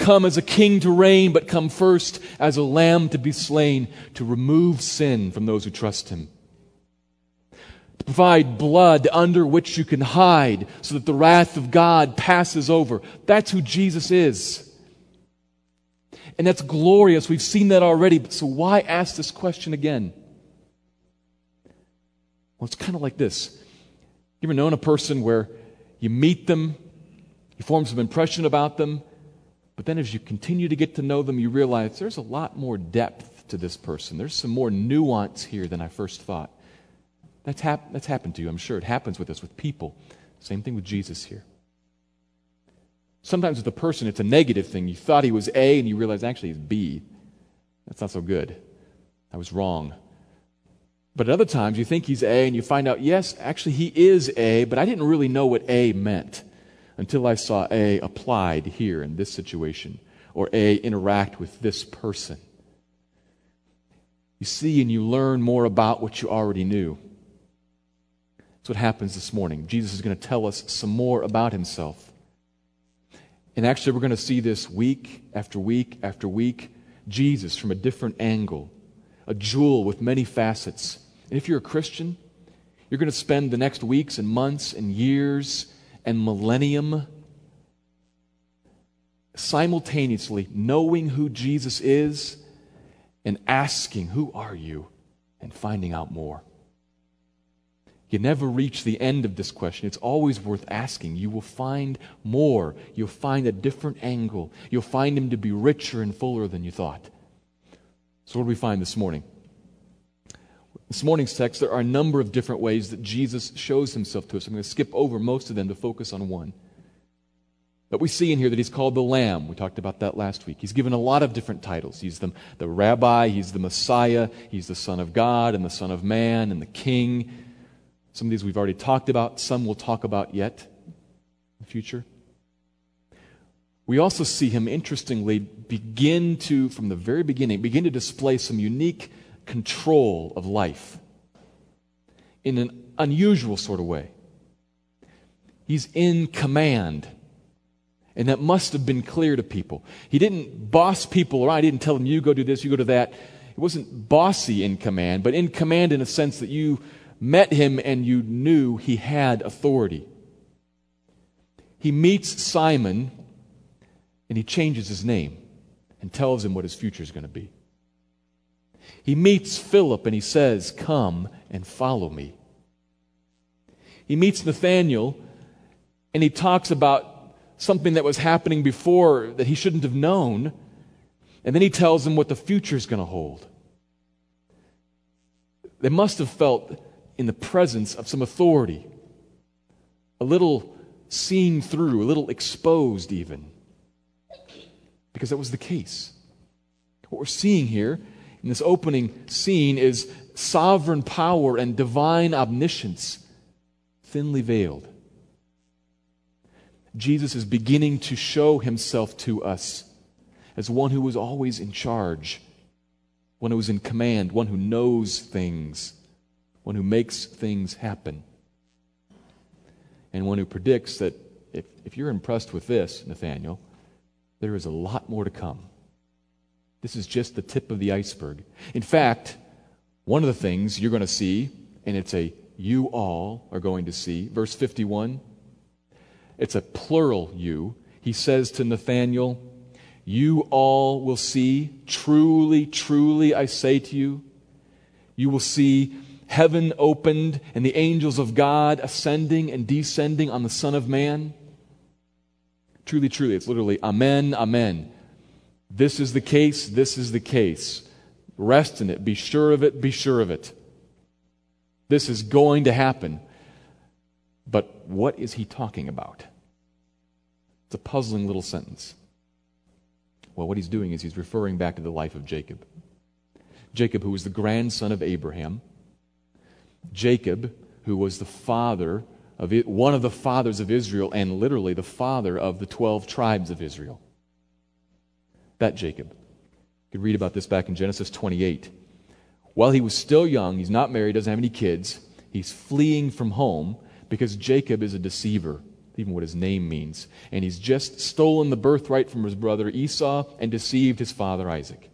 Come 0.00 0.24
as 0.24 0.38
a 0.38 0.42
king 0.42 0.80
to 0.80 0.90
reign, 0.90 1.34
but 1.34 1.46
come 1.46 1.68
first 1.68 2.22
as 2.38 2.56
a 2.56 2.62
lamb 2.62 3.10
to 3.10 3.18
be 3.18 3.32
slain 3.32 3.86
to 4.14 4.24
remove 4.24 4.80
sin 4.80 5.30
from 5.30 5.44
those 5.44 5.64
who 5.64 5.70
trust 5.70 6.08
him. 6.08 6.28
To 7.98 8.04
provide 8.06 8.56
blood 8.56 9.06
under 9.12 9.46
which 9.46 9.76
you 9.76 9.84
can 9.84 10.00
hide 10.00 10.66
so 10.80 10.94
that 10.94 11.04
the 11.04 11.12
wrath 11.12 11.58
of 11.58 11.70
God 11.70 12.16
passes 12.16 12.70
over. 12.70 13.02
That's 13.26 13.50
who 13.50 13.60
Jesus 13.60 14.10
is. 14.10 14.72
And 16.38 16.46
that's 16.46 16.62
glorious. 16.62 17.28
We've 17.28 17.42
seen 17.42 17.68
that 17.68 17.82
already. 17.82 18.24
So 18.30 18.46
why 18.46 18.80
ask 18.80 19.16
this 19.16 19.30
question 19.30 19.74
again? 19.74 20.14
Well, 22.58 22.64
it's 22.64 22.74
kind 22.74 22.96
of 22.96 23.02
like 23.02 23.18
this. 23.18 23.54
You 24.40 24.46
ever 24.46 24.54
known 24.54 24.72
a 24.72 24.78
person 24.78 25.20
where 25.20 25.50
you 25.98 26.08
meet 26.08 26.46
them, 26.46 26.74
you 27.58 27.64
form 27.66 27.84
some 27.84 27.98
impression 27.98 28.46
about 28.46 28.78
them, 28.78 29.02
but 29.80 29.86
then 29.86 29.96
as 29.96 30.12
you 30.12 30.20
continue 30.20 30.68
to 30.68 30.76
get 30.76 30.96
to 30.96 31.00
know 31.00 31.22
them, 31.22 31.38
you 31.38 31.48
realize 31.48 31.98
there's 31.98 32.18
a 32.18 32.20
lot 32.20 32.54
more 32.54 32.76
depth 32.76 33.48
to 33.48 33.56
this 33.56 33.78
person. 33.78 34.18
There's 34.18 34.34
some 34.34 34.50
more 34.50 34.70
nuance 34.70 35.42
here 35.42 35.66
than 35.66 35.80
I 35.80 35.88
first 35.88 36.20
thought. 36.20 36.50
That's, 37.44 37.62
hap- 37.62 37.90
that's 37.90 38.04
happened 38.04 38.34
to 38.34 38.42
you, 38.42 38.50
I'm 38.50 38.58
sure. 38.58 38.76
It 38.76 38.84
happens 38.84 39.18
with 39.18 39.30
us, 39.30 39.40
with 39.40 39.56
people. 39.56 39.96
Same 40.38 40.60
thing 40.60 40.74
with 40.74 40.84
Jesus 40.84 41.24
here. 41.24 41.44
Sometimes 43.22 43.56
with 43.56 43.66
a 43.68 43.72
person, 43.72 44.06
it's 44.06 44.20
a 44.20 44.22
negative 44.22 44.66
thing. 44.66 44.86
You 44.86 44.96
thought 44.96 45.24
he 45.24 45.32
was 45.32 45.48
A, 45.54 45.78
and 45.78 45.88
you 45.88 45.96
realize 45.96 46.22
actually 46.22 46.50
he's 46.50 46.58
B. 46.58 47.00
That's 47.86 48.02
not 48.02 48.10
so 48.10 48.20
good. 48.20 48.56
I 49.32 49.38
was 49.38 49.50
wrong. 49.50 49.94
But 51.16 51.30
at 51.30 51.32
other 51.32 51.46
times, 51.46 51.78
you 51.78 51.86
think 51.86 52.04
he's 52.04 52.22
A, 52.22 52.46
and 52.46 52.54
you 52.54 52.60
find 52.60 52.86
out, 52.86 53.00
yes, 53.00 53.34
actually 53.40 53.72
he 53.72 53.90
is 53.94 54.30
A, 54.36 54.64
but 54.64 54.78
I 54.78 54.84
didn't 54.84 55.06
really 55.06 55.28
know 55.28 55.46
what 55.46 55.64
A 55.70 55.94
meant 55.94 56.44
until 57.00 57.26
I 57.26 57.34
saw 57.34 57.66
A 57.70 57.98
applied 58.00 58.66
here 58.66 59.02
in 59.02 59.16
this 59.16 59.32
situation, 59.32 59.98
or 60.34 60.50
A 60.52 60.74
interact 60.74 61.40
with 61.40 61.58
this 61.62 61.82
person. 61.82 62.36
You 64.38 64.44
see 64.44 64.82
and 64.82 64.92
you 64.92 65.02
learn 65.02 65.40
more 65.40 65.64
about 65.64 66.02
what 66.02 66.20
you 66.20 66.28
already 66.28 66.62
knew. 66.62 66.98
That's 68.38 68.68
what 68.68 68.76
happens 68.76 69.14
this 69.14 69.32
morning. 69.32 69.66
Jesus 69.66 69.94
is 69.94 70.02
going 70.02 70.14
to 70.14 70.28
tell 70.28 70.44
us 70.44 70.62
some 70.66 70.90
more 70.90 71.22
about 71.22 71.52
himself. 71.52 72.12
And 73.56 73.66
actually, 73.66 73.92
we're 73.92 74.00
going 74.00 74.10
to 74.10 74.16
see 74.18 74.40
this 74.40 74.68
week 74.68 75.22
after 75.32 75.58
week 75.58 75.98
after 76.02 76.28
week 76.28 76.70
Jesus 77.08 77.56
from 77.56 77.70
a 77.70 77.74
different 77.74 78.16
angle, 78.20 78.70
a 79.26 79.32
jewel 79.32 79.84
with 79.84 80.02
many 80.02 80.24
facets. 80.24 80.98
And 81.30 81.38
if 81.38 81.48
you're 81.48 81.58
a 81.58 81.62
Christian, 81.62 82.18
you're 82.90 82.98
going 82.98 83.10
to 83.10 83.16
spend 83.16 83.52
the 83.52 83.56
next 83.56 83.82
weeks 83.82 84.18
and 84.18 84.28
months 84.28 84.74
and 84.74 84.92
years 84.92 85.72
and 86.04 86.22
millennium 86.22 87.06
simultaneously 89.34 90.48
knowing 90.52 91.10
who 91.10 91.28
Jesus 91.28 91.80
is 91.80 92.36
and 93.24 93.38
asking, 93.46 94.08
Who 94.08 94.30
are 94.32 94.54
you? 94.54 94.88
and 95.40 95.54
finding 95.54 95.92
out 95.92 96.12
more. 96.12 96.42
You 98.10 98.18
never 98.18 98.46
reach 98.46 98.82
the 98.82 99.00
end 99.00 99.24
of 99.24 99.36
this 99.36 99.52
question. 99.52 99.86
It's 99.86 99.96
always 99.98 100.40
worth 100.40 100.64
asking. 100.68 101.16
You 101.16 101.30
will 101.30 101.40
find 101.40 101.98
more. 102.24 102.74
You'll 102.94 103.08
find 103.08 103.46
a 103.46 103.52
different 103.52 103.98
angle. 104.02 104.52
You'll 104.68 104.82
find 104.82 105.16
him 105.16 105.30
to 105.30 105.36
be 105.36 105.52
richer 105.52 106.02
and 106.02 106.14
fuller 106.14 106.48
than 106.48 106.64
you 106.64 106.72
thought. 106.72 107.08
So, 108.24 108.38
what 108.38 108.44
do 108.44 108.48
we 108.48 108.54
find 108.56 108.82
this 108.82 108.96
morning? 108.96 109.22
This 110.90 111.04
morning's 111.04 111.34
text, 111.34 111.60
there 111.60 111.70
are 111.70 111.78
a 111.78 111.84
number 111.84 112.20
of 112.20 112.32
different 112.32 112.60
ways 112.60 112.90
that 112.90 113.00
Jesus 113.00 113.52
shows 113.54 113.94
himself 113.94 114.26
to 114.26 114.36
us. 114.36 114.48
I'm 114.48 114.54
going 114.54 114.64
to 114.64 114.68
skip 114.68 114.92
over 114.92 115.20
most 115.20 115.48
of 115.48 115.54
them 115.54 115.68
to 115.68 115.74
focus 115.76 116.12
on 116.12 116.28
one. 116.28 116.52
But 117.90 118.00
we 118.00 118.08
see 118.08 118.32
in 118.32 118.40
here 118.40 118.50
that 118.50 118.58
he's 118.58 118.68
called 118.68 118.96
the 118.96 119.02
Lamb. 119.02 119.46
We 119.46 119.54
talked 119.54 119.78
about 119.78 120.00
that 120.00 120.16
last 120.16 120.48
week. 120.48 120.56
He's 120.58 120.72
given 120.72 120.92
a 120.92 120.98
lot 120.98 121.22
of 121.22 121.32
different 121.32 121.62
titles. 121.62 122.00
He's 122.00 122.18
the, 122.18 122.32
the 122.58 122.66
Rabbi, 122.66 123.28
he's 123.28 123.52
the 123.52 123.60
Messiah, 123.60 124.30
he's 124.50 124.66
the 124.66 124.74
Son 124.74 124.98
of 124.98 125.12
God, 125.12 125.54
and 125.54 125.64
the 125.64 125.70
Son 125.70 125.92
of 125.92 126.02
Man, 126.02 126.50
and 126.50 126.60
the 126.60 126.66
King. 126.66 127.30
Some 128.12 128.26
of 128.26 128.30
these 128.32 128.42
we've 128.42 128.56
already 128.56 128.74
talked 128.74 129.08
about, 129.08 129.38
some 129.38 129.64
we'll 129.64 129.76
talk 129.76 130.02
about 130.02 130.34
yet 130.34 130.66
in 130.88 130.94
the 131.60 131.66
future. 131.66 132.04
We 133.86 133.98
also 133.98 134.24
see 134.24 134.48
him, 134.48 134.66
interestingly, 134.66 135.38
begin 135.38 136.36
to, 136.38 136.68
from 136.68 136.88
the 136.88 136.96
very 136.96 137.22
beginning, 137.22 137.62
begin 137.62 137.84
to 137.84 137.90
display 137.90 138.38
some 138.38 138.58
unique 138.58 139.12
control 139.46 140.32
of 140.36 140.46
life 140.46 140.98
in 142.44 142.58
an 142.58 142.92
unusual 142.98 143.56
sort 143.56 143.80
of 143.80 143.86
way. 143.86 144.10
He's 145.66 145.88
in 145.94 146.26
command 146.26 147.06
and 148.16 148.28
that 148.28 148.40
must 148.40 148.72
have 148.72 148.84
been 148.84 149.02
clear 149.02 149.36
to 149.36 149.42
people. 149.42 149.84
He 150.08 150.18
didn't 150.18 150.70
boss 150.70 151.06
people 151.06 151.44
around. 151.44 151.64
He 151.64 151.70
didn't 151.70 151.82
tell 151.82 151.94
them, 151.94 152.06
you 152.06 152.20
go 152.20 152.34
do 152.34 152.44
this, 152.44 152.64
you 152.64 152.70
go 152.70 152.76
do 152.76 152.84
that. 152.84 153.12
It 153.12 153.58
wasn't 153.58 154.08
bossy 154.08 154.64
in 154.64 154.76
command, 154.76 155.22
but 155.22 155.34
in 155.34 155.48
command 155.48 155.92
in 155.92 156.00
a 156.00 156.06
sense 156.06 156.40
that 156.40 156.50
you 156.50 156.80
met 157.20 157.52
him 157.52 157.80
and 157.84 158.04
you 158.04 158.22
knew 158.22 158.76
he 158.76 158.96
had 158.96 159.42
authority. 159.42 160.06
He 161.78 161.92
meets 161.92 162.42
Simon 162.42 163.10
and 164.28 164.36
he 164.36 164.44
changes 164.44 164.88
his 164.88 165.04
name 165.04 165.38
and 166.02 166.12
tells 166.12 166.44
him 166.44 166.54
what 166.54 166.64
his 166.64 166.74
future 166.74 167.02
is 167.02 167.12
going 167.12 167.22
to 167.22 167.28
be. 167.28 167.50
He 169.10 169.16
meets 169.16 169.58
Philip 169.58 170.06
and 170.06 170.14
he 170.14 170.20
says, 170.20 170.70
Come 170.70 171.28
and 171.50 171.66
follow 171.66 172.08
me. 172.08 172.32
He 174.06 174.14
meets 174.14 174.46
Nathanael 174.46 175.16
and 176.14 176.22
he 176.22 176.30
talks 176.30 176.70
about 176.70 177.34
something 177.56 177.94
that 177.94 178.04
was 178.04 178.18
happening 178.18 178.62
before 178.62 179.32
that 179.36 179.48
he 179.48 179.56
shouldn't 179.56 179.82
have 179.82 179.96
known. 179.96 180.52
And 181.42 181.56
then 181.56 181.60
he 181.60 181.70
tells 181.70 182.04
them 182.04 182.14
what 182.14 182.28
the 182.28 182.36
future 182.36 182.76
is 182.76 182.86
going 182.86 183.00
to 183.00 183.04
hold. 183.04 183.44
They 185.80 185.88
must 185.88 186.18
have 186.18 186.30
felt 186.30 186.80
in 187.18 187.26
the 187.26 187.32
presence 187.32 187.96
of 187.96 188.06
some 188.06 188.22
authority, 188.22 188.86
a 190.20 190.24
little 190.24 190.76
seen 191.08 191.62
through, 191.62 192.00
a 192.00 192.06
little 192.06 192.30
exposed, 192.30 193.10
even, 193.10 193.50
because 195.12 195.30
that 195.30 195.36
was 195.36 195.50
the 195.50 195.58
case. 195.58 196.12
What 197.08 197.18
we're 197.18 197.24
seeing 197.24 197.66
here 197.66 197.98
in 198.42 198.48
this 198.48 198.62
opening 198.64 199.26
scene 199.26 199.78
is 199.78 200.10
sovereign 200.34 201.02
power 201.02 201.56
and 201.56 201.76
divine 201.76 202.34
omniscience 202.34 203.18
thinly 204.04 204.42
veiled. 204.42 204.86
Jesus 206.96 207.34
is 207.34 207.44
beginning 207.44 207.98
to 208.00 208.16
show 208.16 208.58
himself 208.58 209.16
to 209.18 209.44
us 209.44 209.84
as 210.56 210.68
one 210.68 210.90
who 210.90 211.00
was 211.00 211.16
always 211.16 211.60
in 211.60 211.70
charge, 211.70 212.40
one 213.38 213.52
who 213.52 213.58
is 213.58 213.68
in 213.68 213.78
command, 213.78 214.32
one 214.32 214.48
who 214.48 214.56
knows 214.56 215.20
things, 215.20 215.92
one 216.64 216.74
who 216.74 216.82
makes 216.82 217.26
things 217.26 217.74
happen, 217.74 218.24
and 220.12 220.26
one 220.26 220.38
who 220.38 220.44
predicts 220.44 220.98
that 220.98 221.14
if, 221.52 221.64
if 221.84 221.96
you're 221.96 222.10
impressed 222.10 222.52
with 222.52 222.66
this, 222.66 223.06
Nathanael, 223.06 223.60
there 224.40 224.54
is 224.54 224.64
a 224.64 224.70
lot 224.70 225.08
more 225.08 225.24
to 225.24 225.30
come. 225.30 225.60
This 226.82 226.96
is 226.96 227.06
just 227.06 227.36
the 227.36 227.42
tip 227.42 227.70
of 227.70 227.78
the 227.78 227.92
iceberg. 227.92 228.44
In 228.74 228.82
fact, 228.82 229.36
one 230.04 230.22
of 230.22 230.26
the 230.26 230.34
things 230.34 230.80
you're 230.80 230.90
going 230.90 231.00
to 231.00 231.06
see, 231.06 231.50
and 231.84 231.96
it's 231.96 232.14
a 232.14 232.32
you 232.56 232.86
all 232.86 233.48
are 233.52 233.60
going 233.60 233.86
to 233.86 233.92
see, 233.92 234.28
verse 234.28 234.54
51 234.54 235.20
it's 236.40 236.54
a 236.54 236.62
plural 236.62 237.30
you. 237.36 237.76
He 238.00 238.14
says 238.14 238.50
to 238.52 238.64
Nathanael, 238.64 239.40
You 240.06 240.48
all 240.50 241.04
will 241.04 241.18
see, 241.18 241.82
truly, 241.86 242.66
truly, 242.66 243.34
I 243.34 243.44
say 243.44 243.78
to 243.78 243.94
you, 243.94 244.24
you 245.14 245.28
will 245.28 245.38
see 245.38 245.94
heaven 246.28 246.72
opened 246.78 247.40
and 247.54 247.64
the 247.64 247.76
angels 247.76 248.18
of 248.18 248.34
God 248.34 248.80
ascending 248.82 249.52
and 249.52 249.66
descending 249.66 250.30
on 250.30 250.42
the 250.42 250.48
Son 250.48 250.74
of 250.74 250.88
Man. 250.88 251.34
Truly, 252.86 253.10
truly, 253.10 253.34
it's 253.34 253.46
literally 253.46 253.78
Amen, 253.82 254.34
Amen. 254.34 254.90
This 255.70 256.00
is 256.00 256.12
the 256.12 256.20
case, 256.20 256.68
this 256.68 256.98
is 256.98 257.12
the 257.12 257.20
case. 257.20 257.82
Rest 258.36 258.80
in 258.80 258.90
it, 258.90 259.04
be 259.04 259.14
sure 259.14 259.52
of 259.52 259.62
it, 259.62 259.80
be 259.80 259.90
sure 259.90 260.20
of 260.20 260.30
it. 260.30 260.52
This 261.88 262.08
is 262.08 262.22
going 262.22 262.64
to 262.64 262.72
happen. 262.72 263.20
But 264.46 264.86
what 264.86 265.18
is 265.18 265.34
he 265.34 265.44
talking 265.44 265.88
about? 265.88 266.24
It's 267.66 267.74
a 267.74 267.78
puzzling 267.78 268.26
little 268.26 268.42
sentence. 268.42 268.94
Well, 270.34 270.48
what 270.48 270.56
he's 270.56 270.68
doing 270.68 270.92
is 270.92 271.02
he's 271.02 271.16
referring 271.16 271.56
back 271.56 271.76
to 271.76 271.82
the 271.82 271.90
life 271.90 272.14
of 272.14 272.24
Jacob. 272.24 272.64
Jacob, 273.74 274.02
who 274.02 274.10
was 274.10 274.24
the 274.24 274.30
grandson 274.30 274.90
of 274.90 275.02
Abraham. 275.02 275.60
Jacob, 276.92 277.54
who 277.84 277.96
was 277.96 278.18
the 278.18 278.24
father 278.24 279.04
of 279.38 279.52
one 279.66 279.94
of 279.94 280.02
the 280.02 280.10
fathers 280.10 280.60
of 280.60 280.70
Israel, 280.70 281.12
and 281.12 281.38
literally 281.38 281.74
the 281.74 281.82
father 281.82 282.36
of 282.36 282.58
the 282.58 282.66
12 282.66 283.06
tribes 283.06 283.50
of 283.50 283.62
Israel. 283.62 284.00
That 285.60 285.76
Jacob. 285.76 286.10
You 286.10 286.98
could 286.98 287.02
read 287.02 287.14
about 287.14 287.34
this 287.34 287.46
back 287.46 287.68
in 287.68 287.76
Genesis 287.76 288.10
28. 288.10 288.70
While 289.54 289.70
he 289.70 289.80
was 289.80 289.94
still 289.94 290.26
young, 290.26 290.58
he's 290.58 290.70
not 290.70 290.90
married, 290.90 291.12
doesn't 291.12 291.30
have 291.30 291.38
any 291.38 291.50
kids, 291.50 292.00
he's 292.32 292.50
fleeing 292.50 293.10
from 293.10 293.32
home 293.32 293.76
because 294.08 294.36
Jacob 294.36 294.82
is 294.82 294.94
a 294.94 294.98
deceiver, 294.98 295.60
even 295.96 296.14
what 296.14 296.22
his 296.22 296.34
name 296.34 296.68
means. 296.68 297.08
And 297.30 297.44
he's 297.44 297.58
just 297.58 298.00
stolen 298.00 298.48
the 298.48 298.56
birthright 298.56 299.10
from 299.10 299.22
his 299.22 299.34
brother 299.34 299.68
Esau 299.68 300.24
and 300.38 300.50
deceived 300.50 300.98
his 300.98 301.12
father 301.12 301.48
Isaac. 301.48 301.90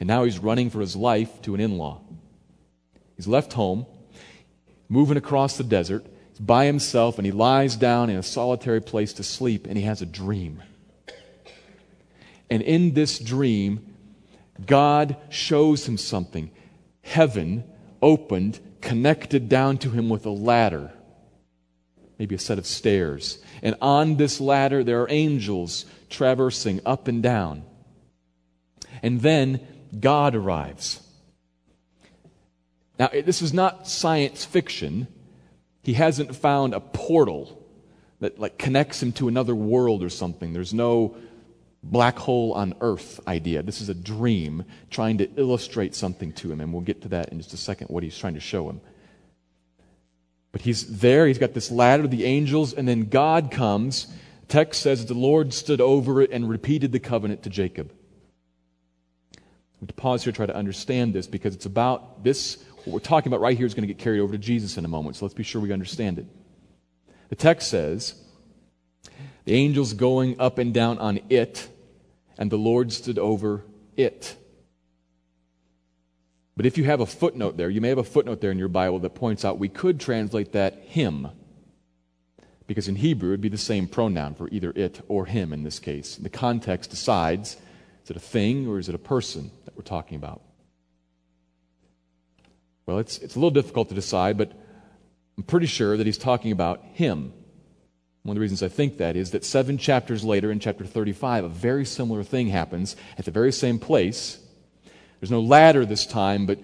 And 0.00 0.06
now 0.06 0.24
he's 0.24 0.38
running 0.38 0.70
for 0.70 0.80
his 0.80 0.96
life 0.96 1.42
to 1.42 1.54
an 1.54 1.60
in 1.60 1.76
law. 1.76 2.00
He's 3.16 3.28
left 3.28 3.52
home, 3.52 3.86
moving 4.88 5.18
across 5.18 5.58
the 5.58 5.62
desert. 5.62 6.06
He's 6.30 6.40
by 6.40 6.64
himself, 6.64 7.18
and 7.18 7.26
he 7.26 7.32
lies 7.32 7.76
down 7.76 8.08
in 8.08 8.16
a 8.16 8.22
solitary 8.22 8.80
place 8.80 9.12
to 9.12 9.22
sleep, 9.22 9.66
and 9.66 9.76
he 9.76 9.84
has 9.84 10.00
a 10.00 10.06
dream. 10.06 10.62
And 12.50 12.62
in 12.62 12.94
this 12.94 13.18
dream, 13.18 13.94
God 14.64 15.16
shows 15.30 15.88
him 15.88 15.96
something. 15.96 16.50
Heaven 17.02 17.64
opened, 18.00 18.60
connected 18.80 19.48
down 19.48 19.78
to 19.78 19.90
him 19.90 20.08
with 20.08 20.26
a 20.26 20.30
ladder 20.30 20.92
maybe 22.18 22.34
a 22.34 22.38
set 22.38 22.58
of 22.58 22.66
stairs. 22.66 23.38
And 23.62 23.76
on 23.80 24.16
this 24.16 24.40
ladder, 24.40 24.84
there 24.84 25.02
are 25.02 25.10
angels 25.10 25.84
traversing 26.10 26.80
up 26.86 27.08
and 27.08 27.22
down. 27.22 27.64
And 29.02 29.20
then 29.20 29.60
God 29.98 30.34
arrives. 30.34 31.00
Now, 32.98 33.08
this 33.08 33.42
is 33.42 33.52
not 33.52 33.88
science 33.88 34.44
fiction. 34.44 35.08
He 35.82 35.94
hasn't 35.94 36.36
found 36.36 36.74
a 36.74 36.80
portal 36.80 37.60
that 38.20 38.38
like 38.38 38.58
connects 38.58 39.02
him 39.02 39.12
to 39.12 39.28
another 39.28 39.54
world 39.54 40.02
or 40.02 40.08
something. 40.08 40.52
There's 40.52 40.72
no 40.72 41.16
black 41.84 42.18
hole 42.18 42.52
on 42.54 42.74
earth 42.80 43.20
idea. 43.28 43.62
This 43.62 43.80
is 43.80 43.88
a 43.88 43.94
dream 43.94 44.64
trying 44.90 45.18
to 45.18 45.30
illustrate 45.36 45.94
something 45.94 46.32
to 46.32 46.50
him, 46.50 46.60
and 46.60 46.72
we'll 46.72 46.82
get 46.82 47.02
to 47.02 47.08
that 47.08 47.28
in 47.30 47.38
just 47.38 47.52
a 47.52 47.58
second, 47.58 47.88
what 47.88 48.02
he's 48.02 48.16
trying 48.16 48.34
to 48.34 48.40
show 48.40 48.68
him. 48.68 48.80
But 50.50 50.62
he's 50.62 51.00
there, 51.00 51.26
he's 51.26 51.38
got 51.38 51.52
this 51.52 51.70
ladder 51.70 52.04
of 52.04 52.10
the 52.10 52.24
angels, 52.24 52.72
and 52.72 52.88
then 52.88 53.04
God 53.04 53.50
comes. 53.50 54.06
text 54.48 54.82
says 54.82 55.04
the 55.06 55.14
Lord 55.14 55.52
stood 55.52 55.80
over 55.80 56.22
it 56.22 56.30
and 56.30 56.48
repeated 56.48 56.92
the 56.92 57.00
covenant 57.00 57.42
to 57.42 57.50
Jacob. 57.50 57.92
To 59.86 59.92
pause 59.92 60.24
here 60.24 60.32
to 60.32 60.36
try 60.36 60.46
to 60.46 60.56
understand 60.56 61.12
this 61.12 61.26
because 61.26 61.54
it's 61.54 61.66
about 61.66 62.24
this, 62.24 62.64
what 62.84 62.94
we're 62.94 63.00
talking 63.00 63.30
about 63.30 63.42
right 63.42 63.54
here 63.54 63.66
is 63.66 63.74
going 63.74 63.86
to 63.86 63.92
get 63.92 63.98
carried 63.98 64.20
over 64.20 64.32
to 64.32 64.38
Jesus 64.38 64.78
in 64.78 64.84
a 64.86 64.88
moment, 64.88 65.16
so 65.16 65.26
let's 65.26 65.34
be 65.34 65.42
sure 65.42 65.60
we 65.60 65.72
understand 65.72 66.18
it. 66.18 66.26
The 67.28 67.36
text 67.36 67.68
says, 67.68 68.14
the 69.44 69.52
angels 69.52 69.92
going 69.92 70.40
up 70.40 70.56
and 70.56 70.72
down 70.72 70.98
on 70.98 71.20
it, 71.28 71.68
and 72.38 72.50
the 72.50 72.56
Lord 72.56 72.92
stood 72.92 73.18
over 73.18 73.64
it. 73.96 74.36
But 76.56 76.66
if 76.66 76.78
you 76.78 76.84
have 76.84 77.00
a 77.00 77.06
footnote 77.06 77.56
there, 77.56 77.68
you 77.68 77.80
may 77.80 77.88
have 77.88 77.98
a 77.98 78.04
footnote 78.04 78.40
there 78.40 78.52
in 78.52 78.58
your 78.58 78.68
Bible 78.68 79.00
that 79.00 79.14
points 79.14 79.44
out 79.44 79.58
we 79.58 79.68
could 79.68 79.98
translate 79.98 80.52
that 80.52 80.78
him. 80.84 81.28
Because 82.66 82.88
in 82.88 82.96
Hebrew, 82.96 83.30
it 83.30 83.32
would 83.32 83.40
be 83.40 83.48
the 83.48 83.58
same 83.58 83.88
pronoun 83.88 84.34
for 84.34 84.48
either 84.48 84.72
it 84.74 85.00
or 85.08 85.26
him 85.26 85.52
in 85.52 85.64
this 85.64 85.78
case. 85.78 86.16
The 86.16 86.30
context 86.30 86.90
decides 86.90 87.56
is 88.04 88.10
it 88.10 88.16
a 88.16 88.20
thing 88.20 88.68
or 88.68 88.78
is 88.78 88.88
it 88.88 88.94
a 88.94 88.98
person 88.98 89.50
that 89.64 89.76
we're 89.76 89.82
talking 89.82 90.16
about? 90.16 90.42
Well, 92.86 92.98
it's, 92.98 93.18
it's 93.18 93.34
a 93.34 93.38
little 93.38 93.50
difficult 93.50 93.88
to 93.88 93.94
decide, 93.94 94.36
but 94.36 94.52
I'm 95.38 95.42
pretty 95.42 95.66
sure 95.66 95.96
that 95.96 96.06
he's 96.06 96.18
talking 96.18 96.52
about 96.52 96.84
him. 96.92 97.32
One 98.24 98.32
of 98.32 98.36
the 98.36 98.40
reasons 98.40 98.62
I 98.62 98.68
think 98.68 98.96
that 98.98 99.16
is 99.16 99.30
that 99.30 99.44
seven 99.44 99.78
chapters 99.78 100.24
later, 100.24 100.50
in 100.50 100.58
chapter 100.58 100.84
35, 100.84 101.44
a 101.44 101.48
very 101.48 101.84
similar 101.84 102.24
thing 102.24 102.48
happens 102.48 102.96
at 103.16 103.24
the 103.24 103.30
very 103.30 103.52
same 103.52 103.78
place 103.78 104.40
there's 105.24 105.30
no 105.30 105.40
ladder 105.40 105.86
this 105.86 106.04
time, 106.04 106.44
but 106.44 106.58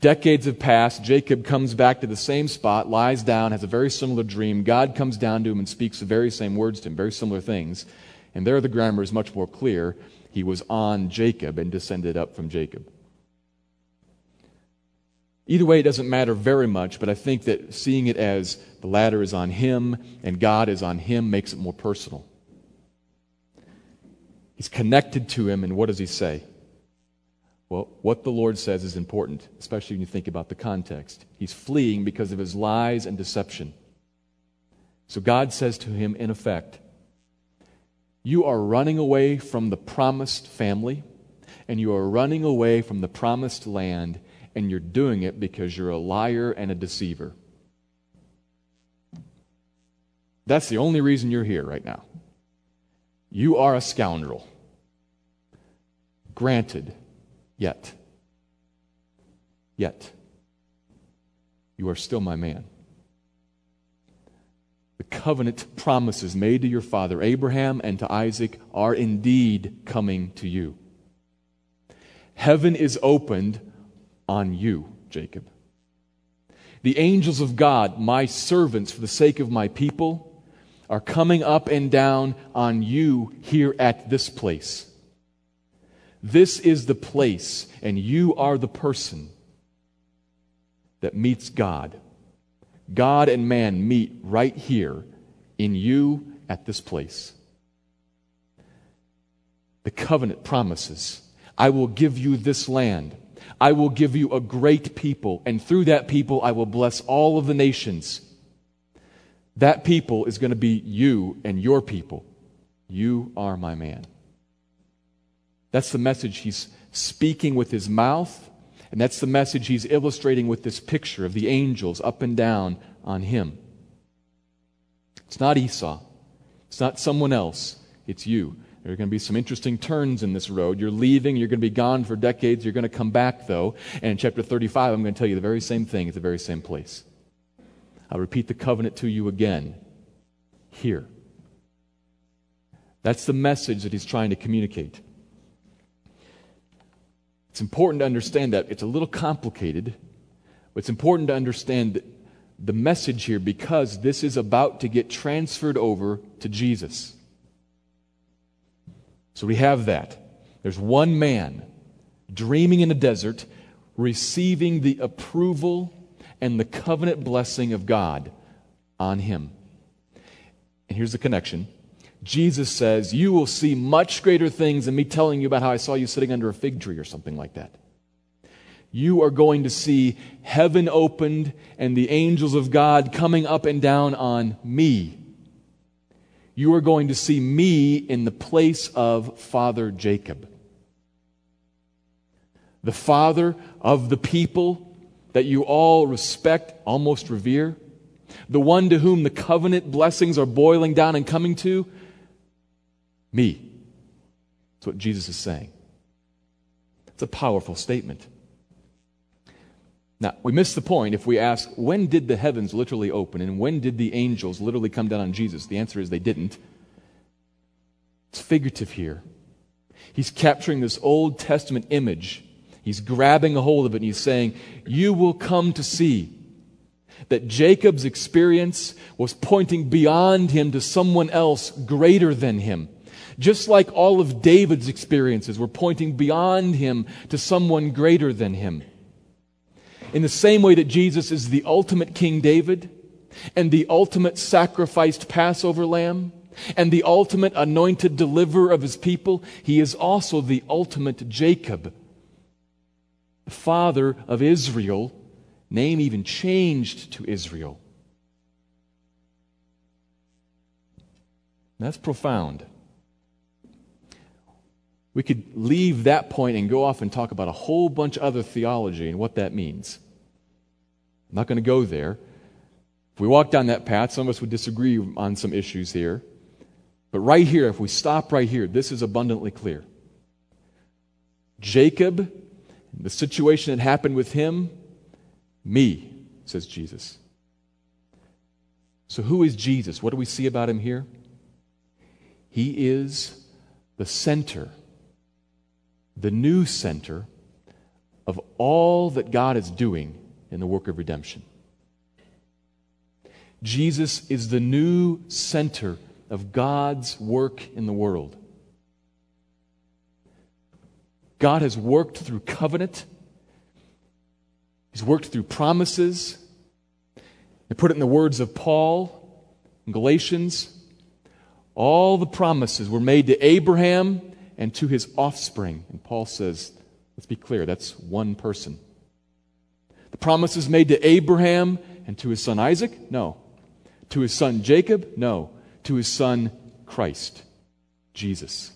decades 0.00 0.46
have 0.46 0.58
passed. 0.58 1.04
Jacob 1.04 1.44
comes 1.44 1.74
back 1.74 2.00
to 2.00 2.08
the 2.08 2.16
same 2.16 2.48
spot, 2.48 2.90
lies 2.90 3.22
down, 3.22 3.52
has 3.52 3.62
a 3.62 3.68
very 3.68 3.88
similar 3.88 4.24
dream. 4.24 4.64
God 4.64 4.96
comes 4.96 5.16
down 5.16 5.44
to 5.44 5.52
him 5.52 5.60
and 5.60 5.68
speaks 5.68 6.00
the 6.00 6.04
very 6.04 6.28
same 6.28 6.56
words 6.56 6.80
to 6.80 6.88
him, 6.88 6.96
very 6.96 7.12
similar 7.12 7.40
things. 7.40 7.86
And 8.34 8.44
there 8.44 8.60
the 8.60 8.68
grammar 8.68 9.04
is 9.04 9.12
much 9.12 9.32
more 9.32 9.46
clear. 9.46 9.94
He 10.28 10.42
was 10.42 10.64
on 10.68 11.08
Jacob 11.08 11.56
and 11.56 11.70
descended 11.70 12.16
up 12.16 12.34
from 12.34 12.48
Jacob. 12.48 12.84
Either 15.46 15.66
way, 15.66 15.80
it 15.80 15.82
doesn't 15.82 16.08
matter 16.08 16.32
very 16.34 16.66
much, 16.66 16.98
but 16.98 17.08
I 17.08 17.14
think 17.14 17.44
that 17.44 17.74
seeing 17.74 18.06
it 18.06 18.16
as 18.16 18.56
the 18.80 18.86
ladder 18.86 19.22
is 19.22 19.34
on 19.34 19.50
him 19.50 19.96
and 20.22 20.40
God 20.40 20.68
is 20.68 20.82
on 20.82 20.98
him 20.98 21.30
makes 21.30 21.52
it 21.52 21.58
more 21.58 21.74
personal. 21.74 22.26
He's 24.54 24.68
connected 24.68 25.28
to 25.30 25.48
him, 25.48 25.64
and 25.64 25.76
what 25.76 25.86
does 25.86 25.98
he 25.98 26.06
say? 26.06 26.44
Well, 27.68 27.88
what 28.02 28.24
the 28.24 28.30
Lord 28.30 28.56
says 28.56 28.84
is 28.84 28.96
important, 28.96 29.48
especially 29.58 29.96
when 29.96 30.00
you 30.00 30.06
think 30.06 30.28
about 30.28 30.48
the 30.48 30.54
context. 30.54 31.24
He's 31.38 31.52
fleeing 31.52 32.04
because 32.04 32.30
of 32.30 32.38
his 32.38 32.54
lies 32.54 33.04
and 33.04 33.18
deception. 33.18 33.74
So 35.08 35.20
God 35.20 35.52
says 35.52 35.76
to 35.78 35.90
him, 35.90 36.14
in 36.16 36.30
effect, 36.30 36.78
You 38.22 38.44
are 38.44 38.60
running 38.60 38.96
away 38.96 39.38
from 39.38 39.70
the 39.70 39.76
promised 39.76 40.46
family, 40.46 41.02
and 41.66 41.80
you 41.80 41.92
are 41.94 42.08
running 42.08 42.44
away 42.44 42.80
from 42.80 43.00
the 43.00 43.08
promised 43.08 43.66
land, 43.66 44.20
and 44.54 44.70
you're 44.70 44.80
doing 44.80 45.22
it 45.22 45.40
because 45.40 45.76
you're 45.76 45.90
a 45.90 45.98
liar 45.98 46.52
and 46.52 46.70
a 46.70 46.74
deceiver. 46.74 47.32
That's 50.46 50.68
the 50.68 50.78
only 50.78 51.00
reason 51.00 51.30
you're 51.30 51.44
here 51.44 51.64
right 51.64 51.84
now. 51.84 52.02
You 53.30 53.56
are 53.56 53.74
a 53.74 53.80
scoundrel. 53.80 54.46
Granted, 56.34 56.94
Yet, 57.56 57.92
yet, 59.76 60.10
you 61.76 61.88
are 61.88 61.94
still 61.94 62.20
my 62.20 62.36
man. 62.36 62.64
The 64.98 65.04
covenant 65.04 65.76
promises 65.76 66.34
made 66.34 66.62
to 66.62 66.68
your 66.68 66.80
father 66.80 67.22
Abraham 67.22 67.80
and 67.84 67.98
to 68.00 68.12
Isaac 68.12 68.60
are 68.72 68.94
indeed 68.94 69.82
coming 69.84 70.32
to 70.32 70.48
you. 70.48 70.76
Heaven 72.34 72.74
is 72.74 72.98
opened 73.02 73.60
on 74.28 74.54
you, 74.54 74.92
Jacob. 75.10 75.46
The 76.82 76.98
angels 76.98 77.40
of 77.40 77.56
God, 77.56 77.98
my 77.98 78.26
servants 78.26 78.92
for 78.92 79.00
the 79.00 79.08
sake 79.08 79.40
of 79.40 79.50
my 79.50 79.68
people, 79.68 80.42
are 80.90 81.00
coming 81.00 81.42
up 81.42 81.68
and 81.68 81.90
down 81.90 82.34
on 82.54 82.82
you 82.82 83.32
here 83.40 83.74
at 83.78 84.10
this 84.10 84.28
place. 84.28 84.90
This 86.22 86.58
is 86.58 86.86
the 86.86 86.94
place, 86.94 87.66
and 87.82 87.98
you 87.98 88.34
are 88.36 88.58
the 88.58 88.68
person 88.68 89.30
that 91.00 91.14
meets 91.14 91.50
God. 91.50 91.98
God 92.92 93.28
and 93.28 93.48
man 93.48 93.86
meet 93.86 94.12
right 94.22 94.56
here 94.56 95.04
in 95.58 95.74
you 95.74 96.32
at 96.48 96.66
this 96.66 96.80
place. 96.80 97.32
The 99.84 99.90
covenant 99.90 100.44
promises 100.44 101.20
I 101.56 101.70
will 101.70 101.86
give 101.86 102.18
you 102.18 102.36
this 102.36 102.68
land. 102.68 103.16
I 103.60 103.72
will 103.72 103.88
give 103.88 104.16
you 104.16 104.30
a 104.32 104.40
great 104.40 104.94
people, 104.94 105.42
and 105.46 105.62
through 105.62 105.86
that 105.86 106.08
people 106.08 106.40
I 106.42 106.52
will 106.52 106.66
bless 106.66 107.00
all 107.02 107.38
of 107.38 107.46
the 107.46 107.54
nations. 107.54 108.20
That 109.56 109.84
people 109.84 110.24
is 110.24 110.38
going 110.38 110.50
to 110.50 110.56
be 110.56 110.82
you 110.84 111.40
and 111.44 111.60
your 111.60 111.80
people. 111.80 112.24
You 112.88 113.32
are 113.36 113.56
my 113.56 113.74
man. 113.74 114.04
That's 115.70 115.90
the 115.90 115.98
message 115.98 116.38
he's 116.38 116.68
speaking 116.92 117.54
with 117.54 117.70
his 117.70 117.88
mouth, 117.88 118.50
and 118.92 119.00
that's 119.00 119.20
the 119.20 119.26
message 119.26 119.66
he's 119.66 119.86
illustrating 119.86 120.46
with 120.46 120.62
this 120.62 120.78
picture 120.78 121.24
of 121.24 121.32
the 121.32 121.48
angels 121.48 122.00
up 122.00 122.22
and 122.22 122.36
down 122.36 122.76
on 123.04 123.22
him. 123.22 123.58
It's 125.26 125.40
not 125.40 125.58
Esau, 125.58 126.00
it's 126.68 126.78
not 126.78 127.00
someone 127.00 127.32
else, 127.32 127.76
it's 128.06 128.26
you. 128.26 128.56
There 128.84 128.92
are 128.92 128.96
going 128.96 129.08
to 129.08 129.10
be 129.10 129.18
some 129.18 129.34
interesting 129.34 129.78
turns 129.78 130.22
in 130.22 130.34
this 130.34 130.50
road. 130.50 130.78
You're 130.78 130.90
leaving, 130.90 131.36
you're 131.36 131.48
going 131.48 131.58
to 131.58 131.66
be 131.66 131.70
gone 131.70 132.04
for 132.04 132.16
decades, 132.16 132.66
you're 132.66 132.74
going 132.74 132.82
to 132.82 132.90
come 132.90 133.10
back, 133.10 133.46
though. 133.46 133.76
And 133.94 134.12
in 134.12 134.16
chapter 134.18 134.42
35, 134.42 134.92
I'm 134.92 135.02
going 135.02 135.14
to 135.14 135.18
tell 135.18 135.26
you 135.26 135.34
the 135.34 135.40
very 135.40 135.62
same 135.62 135.86
thing 135.86 136.06
at 136.06 136.12
the 136.12 136.20
very 136.20 136.38
same 136.38 136.60
place. 136.60 137.02
I'll 138.10 138.20
repeat 138.20 138.46
the 138.46 138.54
covenant 138.54 138.96
to 138.96 139.08
you 139.08 139.26
again 139.26 139.74
here. 140.70 141.08
That's 143.02 143.24
the 143.24 143.32
message 143.32 143.84
that 143.84 143.92
he's 143.92 144.04
trying 144.04 144.28
to 144.30 144.36
communicate. 144.36 145.00
It's 147.48 147.62
important 147.62 148.00
to 148.00 148.04
understand 148.04 148.52
that. 148.52 148.70
It's 148.70 148.82
a 148.82 148.86
little 148.86 149.08
complicated, 149.08 149.94
but 150.74 150.80
it's 150.80 150.90
important 150.90 151.28
to 151.28 151.34
understand 151.34 152.02
the 152.58 152.72
message 152.74 153.24
here 153.24 153.38
because 153.38 154.02
this 154.02 154.22
is 154.22 154.36
about 154.36 154.80
to 154.80 154.88
get 154.88 155.08
transferred 155.08 155.78
over 155.78 156.20
to 156.40 156.50
Jesus. 156.50 157.14
So 159.34 159.46
we 159.46 159.56
have 159.56 159.86
that. 159.86 160.16
There's 160.62 160.78
one 160.78 161.18
man 161.18 161.64
dreaming 162.32 162.80
in 162.80 162.90
a 162.90 162.94
desert, 162.94 163.44
receiving 163.96 164.80
the 164.80 164.98
approval 165.00 165.92
and 166.40 166.58
the 166.58 166.64
covenant 166.64 167.22
blessing 167.24 167.72
of 167.72 167.86
God 167.86 168.32
on 168.98 169.18
him. 169.18 169.50
And 170.88 170.96
here's 170.96 171.12
the 171.12 171.18
connection 171.18 171.66
Jesus 172.22 172.70
says, 172.70 173.12
You 173.12 173.32
will 173.32 173.46
see 173.46 173.74
much 173.74 174.22
greater 174.22 174.48
things 174.48 174.86
than 174.86 174.94
me 174.94 175.04
telling 175.04 175.40
you 175.40 175.46
about 175.46 175.62
how 175.62 175.70
I 175.70 175.76
saw 175.76 175.94
you 175.94 176.06
sitting 176.06 176.32
under 176.32 176.48
a 176.48 176.54
fig 176.54 176.80
tree 176.80 176.98
or 176.98 177.04
something 177.04 177.36
like 177.36 177.54
that. 177.54 177.74
you 178.90 179.22
are 179.22 179.30
going 179.30 179.64
to 179.64 179.70
see 179.70 180.16
heaven 180.42 180.88
opened 180.88 181.52
and 181.78 181.96
the 181.96 182.10
angels 182.10 182.54
of 182.54 182.70
God 182.70 183.12
coming 183.12 183.46
up 183.46 183.66
and 183.66 183.82
down 183.82 184.14
on 184.14 184.56
me. 184.62 185.18
You 186.54 186.74
are 186.74 186.80
going 186.80 187.08
to 187.08 187.14
see 187.14 187.40
me 187.40 187.96
in 187.96 188.24
the 188.24 188.30
place 188.30 188.88
of 188.88 189.38
Father 189.38 189.90
Jacob. 189.90 190.48
The 192.84 192.92
father 192.92 193.56
of 193.80 194.08
the 194.08 194.16
people 194.16 194.96
that 195.32 195.44
you 195.44 195.62
all 195.62 196.06
respect, 196.06 196.74
almost 196.84 197.28
revere. 197.30 197.76
The 198.48 198.60
one 198.60 198.90
to 198.90 198.98
whom 198.98 199.22
the 199.22 199.30
covenant 199.30 199.90
blessings 199.90 200.38
are 200.38 200.46
boiling 200.46 200.94
down 200.94 201.16
and 201.16 201.26
coming 201.26 201.56
to. 201.56 201.86
Me. 203.32 203.72
That's 204.76 204.86
what 204.86 204.98
Jesus 204.98 205.28
is 205.28 205.36
saying. 205.36 205.72
It's 207.08 207.22
a 207.22 207.26
powerful 207.26 207.74
statement. 207.74 208.26
Now, 210.24 210.34
we 210.42 210.52
miss 210.52 210.74
the 210.74 210.80
point 210.80 211.14
if 211.14 211.26
we 211.26 211.38
ask, 211.38 211.68
when 211.76 212.06
did 212.06 212.28
the 212.28 212.36
heavens 212.36 212.72
literally 212.72 213.10
open 213.10 213.42
and 213.42 213.58
when 213.58 213.80
did 213.80 213.98
the 213.98 214.14
angels 214.14 214.58
literally 214.58 214.88
come 214.88 215.06
down 215.06 215.20
on 215.20 215.34
Jesus? 215.34 215.66
The 215.66 215.76
answer 215.76 216.00
is 216.00 216.08
they 216.08 216.18
didn't. 216.18 216.56
It's 218.30 218.40
figurative 218.40 218.92
here. 218.92 219.22
He's 220.14 220.30
capturing 220.30 220.80
this 220.80 220.98
Old 221.02 221.38
Testament 221.38 221.88
image. 221.90 222.42
He's 222.82 223.00
grabbing 223.00 223.54
a 223.54 223.60
hold 223.60 223.84
of 223.84 223.92
it 223.92 223.98
and 223.98 224.04
he's 224.06 224.16
saying, 224.16 224.54
You 224.86 225.12
will 225.12 225.34
come 225.34 225.74
to 225.74 225.82
see 225.82 226.32
that 227.28 227.46
Jacob's 227.46 228.06
experience 228.06 228.94
was 229.18 229.34
pointing 229.34 229.90
beyond 229.90 230.52
him 230.52 230.72
to 230.72 230.80
someone 230.80 231.28
else 231.28 231.70
greater 231.70 232.34
than 232.34 232.60
him. 232.60 232.88
Just 233.38 233.68
like 233.68 233.92
all 233.92 234.22
of 234.22 234.40
David's 234.40 234.88
experiences 234.88 235.58
were 235.58 235.68
pointing 235.68 236.16
beyond 236.16 236.76
him 236.76 237.04
to 237.28 237.36
someone 237.36 237.90
greater 237.90 238.32
than 238.32 238.54
him. 238.54 238.82
In 240.14 240.22
the 240.22 240.28
same 240.28 240.62
way 240.62 240.76
that 240.76 240.84
Jesus 240.84 241.32
is 241.32 241.50
the 241.50 241.64
ultimate 241.66 242.14
King 242.14 242.40
David 242.40 242.88
and 243.56 243.72
the 243.72 243.84
ultimate 243.90 244.38
sacrificed 244.38 245.28
Passover 245.28 245.84
lamb 245.84 246.32
and 246.76 246.92
the 246.92 247.02
ultimate 247.02 247.52
anointed 247.56 248.16
deliverer 248.16 248.70
of 248.70 248.80
his 248.80 248.96
people, 248.96 249.42
he 249.64 249.80
is 249.80 249.92
also 249.92 250.40
the 250.40 250.62
ultimate 250.70 251.28
Jacob, 251.28 251.92
the 253.44 253.50
father 253.50 254.16
of 254.28 254.40
Israel, 254.40 255.12
name 255.68 256.00
even 256.00 256.22
changed 256.22 257.12
to 257.14 257.28
Israel. 257.28 257.80
That's 261.80 261.96
profound. 261.96 262.64
We 265.14 265.22
could 265.22 265.54
leave 265.54 266.04
that 266.04 266.28
point 266.28 266.56
and 266.56 266.68
go 266.68 266.84
off 266.84 267.00
and 267.00 267.12
talk 267.12 267.30
about 267.30 267.48
a 267.48 267.52
whole 267.52 267.88
bunch 267.88 268.16
of 268.16 268.24
other 268.24 268.42
theology 268.42 269.08
and 269.08 269.18
what 269.18 269.36
that 269.36 269.54
means. 269.54 269.98
I'm 271.30 271.36
not 271.36 271.46
going 271.46 271.56
to 271.56 271.62
go 271.62 271.84
there. 271.84 272.18
If 273.14 273.20
we 273.20 273.28
walk 273.28 273.50
down 273.52 273.66
that 273.68 273.86
path, 273.86 274.10
some 274.10 274.26
of 274.26 274.34
us 274.34 274.40
would 274.40 274.50
disagree 274.50 274.98
on 275.16 275.36
some 275.36 275.52
issues 275.52 275.92
here. 275.92 276.22
But 277.12 277.20
right 277.20 277.46
here, 277.46 277.68
if 277.68 277.78
we 277.78 277.86
stop 277.86 278.32
right 278.32 278.48
here, 278.48 278.66
this 278.66 278.90
is 278.90 279.02
abundantly 279.02 279.52
clear. 279.52 279.84
Jacob, 281.60 282.30
the 282.92 283.08
situation 283.08 283.76
that 283.76 283.82
happened 283.82 284.16
with 284.16 284.32
him, 284.32 284.68
me, 285.64 286.12
says 286.44 286.66
Jesus. 286.66 287.16
So, 289.06 289.22
who 289.22 289.44
is 289.44 289.54
Jesus? 289.54 290.02
What 290.02 290.10
do 290.10 290.16
we 290.16 290.24
see 290.24 290.46
about 290.46 290.68
him 290.68 290.80
here? 290.80 291.06
He 292.50 292.88
is 292.88 293.44
the 293.96 294.06
center, 294.06 294.70
the 296.16 296.30
new 296.30 296.64
center 296.64 297.26
of 298.26 298.40
all 298.58 299.10
that 299.10 299.30
God 299.30 299.56
is 299.56 299.70
doing 299.70 300.18
in 300.50 300.60
the 300.60 300.66
work 300.66 300.88
of 300.88 300.98
redemption. 300.98 301.42
Jesus 303.62 304.28
is 304.30 304.48
the 304.48 304.60
new 304.60 305.20
center 305.28 305.96
of 306.30 306.52
God's 306.52 307.18
work 307.18 307.66
in 307.74 307.86
the 307.86 307.92
world. 307.92 308.36
God 311.38 311.62
has 311.62 311.76
worked 311.76 312.18
through 312.18 312.40
covenant, 312.40 313.04
He's 314.92 315.02
worked 315.02 315.26
through 315.26 315.42
promises. 315.44 316.38
To 317.70 317.74
put 317.74 317.90
it 317.90 317.94
in 317.94 318.00
the 318.00 318.06
words 318.06 318.38
of 318.38 318.54
Paul 318.54 319.44
in 319.86 319.92
Galatians, 319.92 320.70
all 321.74 322.18
the 322.18 322.26
promises 322.26 322.88
were 322.88 323.00
made 323.00 323.26
to 323.26 323.40
Abraham 323.44 324.20
and 324.56 324.74
to 324.74 324.88
his 324.88 325.08
offspring. 325.16 325.84
And 325.90 326.02
Paul 326.02 326.26
says, 326.26 326.72
let's 327.16 327.26
be 327.26 327.36
clear, 327.36 327.66
that's 327.66 327.98
one 327.98 328.34
person. 328.34 328.78
The 330.10 330.18
promises 330.18 330.68
made 330.68 330.88
to 330.88 331.06
Abraham 331.06 331.78
and 332.06 332.16
to 332.18 332.28
his 332.28 332.42
son 332.42 332.58
Isaac? 332.58 333.10
No. 333.10 333.36
To 334.10 334.20
his 334.20 334.32
son 334.32 334.62
Jacob? 334.62 335.08
No. 335.16 335.50
To 335.84 335.94
his 335.94 336.08
son 336.08 336.52
Christ, 336.86 337.42
Jesus. 338.12 338.72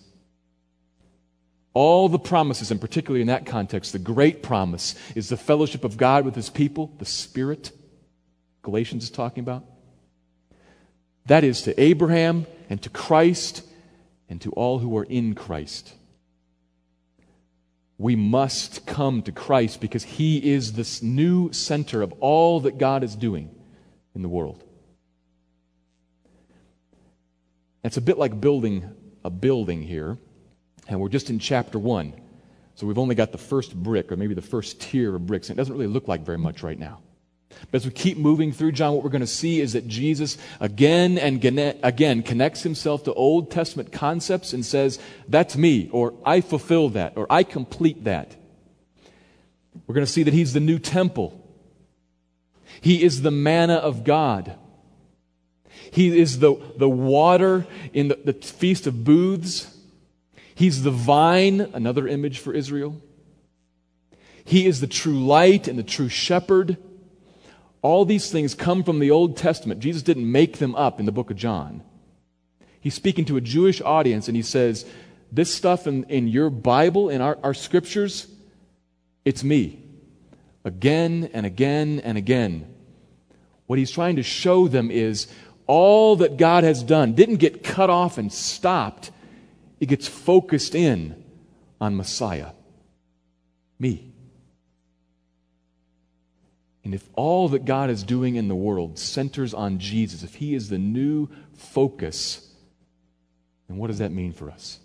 All 1.74 2.08
the 2.08 2.18
promises, 2.18 2.72
and 2.72 2.80
particularly 2.80 3.20
in 3.20 3.28
that 3.28 3.46
context, 3.46 3.92
the 3.92 4.00
great 4.00 4.42
promise 4.42 4.96
is 5.14 5.28
the 5.28 5.36
fellowship 5.36 5.84
of 5.84 5.96
God 5.96 6.24
with 6.24 6.34
his 6.34 6.50
people, 6.50 6.92
the 6.98 7.04
Spirit, 7.04 7.70
Galatians 8.62 9.04
is 9.04 9.10
talking 9.10 9.42
about. 9.42 9.64
That 11.26 11.44
is 11.44 11.62
to 11.62 11.80
Abraham 11.80 12.46
and 12.68 12.82
to 12.82 12.90
Christ 12.90 13.62
and 14.28 14.40
to 14.40 14.50
all 14.52 14.78
who 14.78 14.96
are 14.96 15.04
in 15.04 15.34
Christ 15.34 15.94
we 17.98 18.14
must 18.14 18.86
come 18.86 19.22
to 19.22 19.32
Christ 19.32 19.80
because 19.80 20.04
He 20.04 20.52
is 20.52 20.72
this 20.72 21.02
new 21.02 21.52
center 21.52 22.00
of 22.00 22.12
all 22.20 22.60
that 22.60 22.78
God 22.78 23.02
is 23.02 23.16
doing 23.16 23.50
in 24.14 24.22
the 24.22 24.28
world. 24.28 24.62
It's 27.82 27.96
a 27.96 28.00
bit 28.00 28.16
like 28.16 28.40
building 28.40 28.88
a 29.24 29.30
building 29.30 29.82
here, 29.82 30.16
and 30.86 31.00
we're 31.00 31.08
just 31.08 31.28
in 31.28 31.40
chapter 31.40 31.78
one. 31.78 32.12
So 32.76 32.86
we've 32.86 32.98
only 32.98 33.16
got 33.16 33.32
the 33.32 33.38
first 33.38 33.74
brick, 33.74 34.12
or 34.12 34.16
maybe 34.16 34.34
the 34.34 34.42
first 34.42 34.80
tier 34.80 35.16
of 35.16 35.26
bricks, 35.26 35.50
and 35.50 35.58
it 35.58 35.60
doesn't 35.60 35.74
really 35.74 35.88
look 35.88 36.06
like 36.06 36.20
very 36.20 36.38
much 36.38 36.62
right 36.62 36.78
now. 36.78 37.00
But 37.70 37.78
as 37.78 37.84
we 37.84 37.90
keep 37.90 38.18
moving 38.18 38.52
through 38.52 38.72
John, 38.72 38.94
what 38.94 39.02
we're 39.02 39.11
going 39.11 39.20
to 39.20 39.26
see 39.26 39.61
is 39.61 39.72
that 39.72 39.88
Jesus 39.88 40.38
again 40.61 41.18
and 41.18 41.42
again 41.82 42.22
connects 42.22 42.62
himself 42.62 43.04
to 43.04 43.14
Old 43.14 43.50
Testament 43.50 43.92
concepts 43.92 44.52
and 44.52 44.64
says, 44.64 44.98
That's 45.28 45.56
me, 45.56 45.88
or 45.92 46.14
I 46.24 46.40
fulfill 46.40 46.90
that, 46.90 47.14
or 47.16 47.26
I 47.30 47.42
complete 47.42 48.04
that. 48.04 48.37
We're 49.87 49.94
going 49.94 50.06
to 50.06 50.12
see 50.12 50.22
that 50.22 50.34
he's 50.34 50.52
the 50.52 50.61
new 50.61 50.78
temple. 50.78 51.44
He 52.80 53.02
is 53.02 53.22
the 53.22 53.30
manna 53.30 53.74
of 53.74 54.04
God. 54.04 54.56
He 55.90 56.18
is 56.18 56.38
the, 56.38 56.56
the 56.76 56.88
water 56.88 57.66
in 57.92 58.08
the, 58.08 58.18
the 58.22 58.32
Feast 58.32 58.87
of 58.87 59.04
Booths. 59.04 59.74
He's 60.54 60.82
the 60.82 60.90
vine, 60.90 61.61
another 61.72 62.06
image 62.06 62.38
for 62.38 62.52
Israel. 62.52 63.00
He 64.44 64.66
is 64.66 64.80
the 64.80 64.87
true 64.87 65.24
light 65.24 65.68
and 65.68 65.78
the 65.78 65.82
true 65.82 66.08
shepherd. 66.08 66.78
All 67.82 68.04
these 68.04 68.30
things 68.30 68.54
come 68.54 68.82
from 68.82 68.98
the 68.98 69.10
Old 69.10 69.36
Testament. 69.36 69.80
Jesus 69.80 70.02
didn't 70.02 70.30
make 70.30 70.58
them 70.58 70.74
up 70.74 70.98
in 70.98 71.06
the 71.06 71.12
book 71.12 71.30
of 71.30 71.36
John. 71.36 71.82
He's 72.80 72.94
speaking 72.94 73.24
to 73.26 73.36
a 73.36 73.40
Jewish 73.40 73.80
audience 73.80 74.28
and 74.28 74.36
he 74.36 74.42
says, 74.42 74.84
This 75.30 75.54
stuff 75.54 75.86
in, 75.86 76.04
in 76.04 76.28
your 76.28 76.50
Bible, 76.50 77.08
in 77.10 77.20
our, 77.20 77.38
our 77.42 77.54
scriptures, 77.54 78.26
it's 79.24 79.44
me. 79.44 79.82
Again 80.64 81.30
and 81.32 81.46
again 81.46 82.00
and 82.04 82.18
again. 82.18 82.74
What 83.66 83.78
he's 83.78 83.90
trying 83.90 84.16
to 84.16 84.22
show 84.22 84.68
them 84.68 84.90
is 84.90 85.28
all 85.66 86.16
that 86.16 86.36
God 86.36 86.64
has 86.64 86.82
done 86.82 87.12
didn't 87.12 87.36
get 87.36 87.62
cut 87.62 87.90
off 87.90 88.18
and 88.18 88.32
stopped, 88.32 89.10
it 89.78 89.86
gets 89.86 90.08
focused 90.08 90.74
in 90.74 91.22
on 91.80 91.96
Messiah, 91.96 92.52
me. 93.78 94.07
And 96.88 96.94
if 96.94 97.07
all 97.16 97.51
that 97.51 97.66
God 97.66 97.90
is 97.90 98.03
doing 98.03 98.37
in 98.37 98.48
the 98.48 98.55
world 98.55 98.98
centers 98.98 99.53
on 99.53 99.79
Jesus, 99.79 100.22
if 100.22 100.37
He 100.37 100.55
is 100.55 100.70
the 100.70 100.79
new 100.79 101.29
focus, 101.55 102.51
then 103.68 103.77
what 103.77 103.88
does 103.88 103.98
that 103.98 104.11
mean 104.11 104.33
for 104.33 104.51
us? 104.51 104.79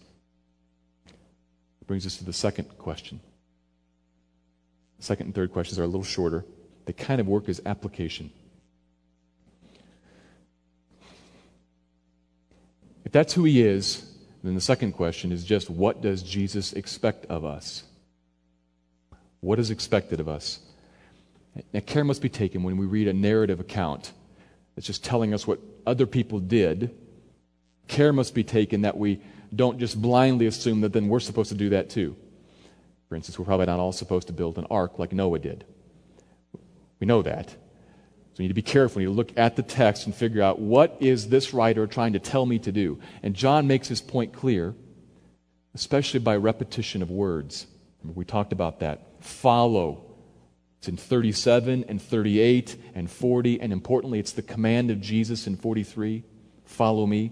It 1.07 1.87
brings 1.87 2.05
us 2.05 2.17
to 2.17 2.25
the 2.25 2.33
second 2.33 2.77
question. 2.77 3.21
The 4.97 5.05
second 5.05 5.27
and 5.27 5.33
third 5.33 5.53
questions 5.53 5.79
are 5.79 5.83
a 5.83 5.87
little 5.87 6.03
shorter, 6.03 6.43
they 6.83 6.91
kind 6.91 7.21
of 7.21 7.27
work 7.29 7.47
as 7.47 7.61
application. 7.65 8.31
If 13.05 13.13
that's 13.13 13.31
who 13.31 13.45
He 13.45 13.61
is, 13.61 14.13
then 14.43 14.55
the 14.55 14.59
second 14.59 14.91
question 14.91 15.31
is 15.31 15.45
just 15.45 15.69
what 15.69 16.01
does 16.01 16.21
Jesus 16.21 16.73
expect 16.73 17.27
of 17.27 17.45
us? 17.45 17.85
What 19.39 19.57
is 19.57 19.71
expected 19.71 20.19
of 20.19 20.27
us? 20.27 20.59
Now, 21.73 21.79
care 21.81 22.03
must 22.03 22.21
be 22.21 22.29
taken 22.29 22.63
when 22.63 22.77
we 22.77 22.85
read 22.85 23.07
a 23.07 23.13
narrative 23.13 23.59
account 23.59 24.11
that's 24.75 24.87
just 24.87 25.03
telling 25.03 25.33
us 25.33 25.45
what 25.45 25.59
other 25.85 26.05
people 26.05 26.39
did. 26.39 26.95
Care 27.87 28.11
must 28.11 28.33
be 28.33 28.43
taken 28.43 28.81
that 28.81 28.97
we 28.97 29.21
don't 29.55 29.77
just 29.77 30.01
blindly 30.01 30.47
assume 30.47 30.81
that 30.81 30.93
then 30.93 31.07
we're 31.07 31.19
supposed 31.19 31.49
to 31.49 31.55
do 31.55 31.69
that 31.69 31.89
too. 31.89 32.15
For 33.07 33.15
instance, 33.15 33.37
we're 33.37 33.45
probably 33.45 33.67
not 33.67 33.79
all 33.79 33.91
supposed 33.91 34.27
to 34.27 34.33
build 34.33 34.57
an 34.57 34.65
ark 34.71 34.97
like 34.97 35.13
Noah 35.13 35.37
did. 35.37 35.65
We 36.99 37.05
know 37.05 37.21
that. 37.21 37.49
So 37.49 38.39
we 38.39 38.45
need 38.45 38.49
to 38.49 38.55
be 38.55 38.63
careful. 38.63 38.99
We 38.99 39.03
need 39.03 39.11
to 39.11 39.15
look 39.15 39.37
at 39.37 39.55
the 39.55 39.61
text 39.61 40.07
and 40.07 40.15
figure 40.15 40.41
out 40.41 40.57
what 40.57 40.97
is 40.99 41.29
this 41.29 41.53
writer 41.53 41.85
trying 41.85 42.13
to 42.13 42.19
tell 42.19 42.47
me 42.47 42.57
to 42.59 42.71
do. 42.71 42.99
And 43.21 43.35
John 43.35 43.67
makes 43.67 43.87
his 43.87 44.01
point 44.01 44.33
clear, 44.33 44.73
especially 45.75 46.21
by 46.21 46.37
repetition 46.37 47.03
of 47.03 47.11
words. 47.11 47.67
We 48.03 48.25
talked 48.25 48.53
about 48.53 48.79
that. 48.79 49.05
Follow. 49.19 50.12
It's 50.83 50.89
in 50.89 50.97
37 50.97 51.85
and 51.87 52.01
38 52.01 52.75
and 52.93 53.09
40, 53.09 53.61
and 53.61 53.71
importantly, 53.71 54.19
it's 54.19 54.33
the 54.33 54.41
command 54.41 54.91
of 54.91 54.99
Jesus 54.99 55.47
in 55.47 55.55
43 55.55 56.25
follow 56.65 57.05
me. 57.05 57.31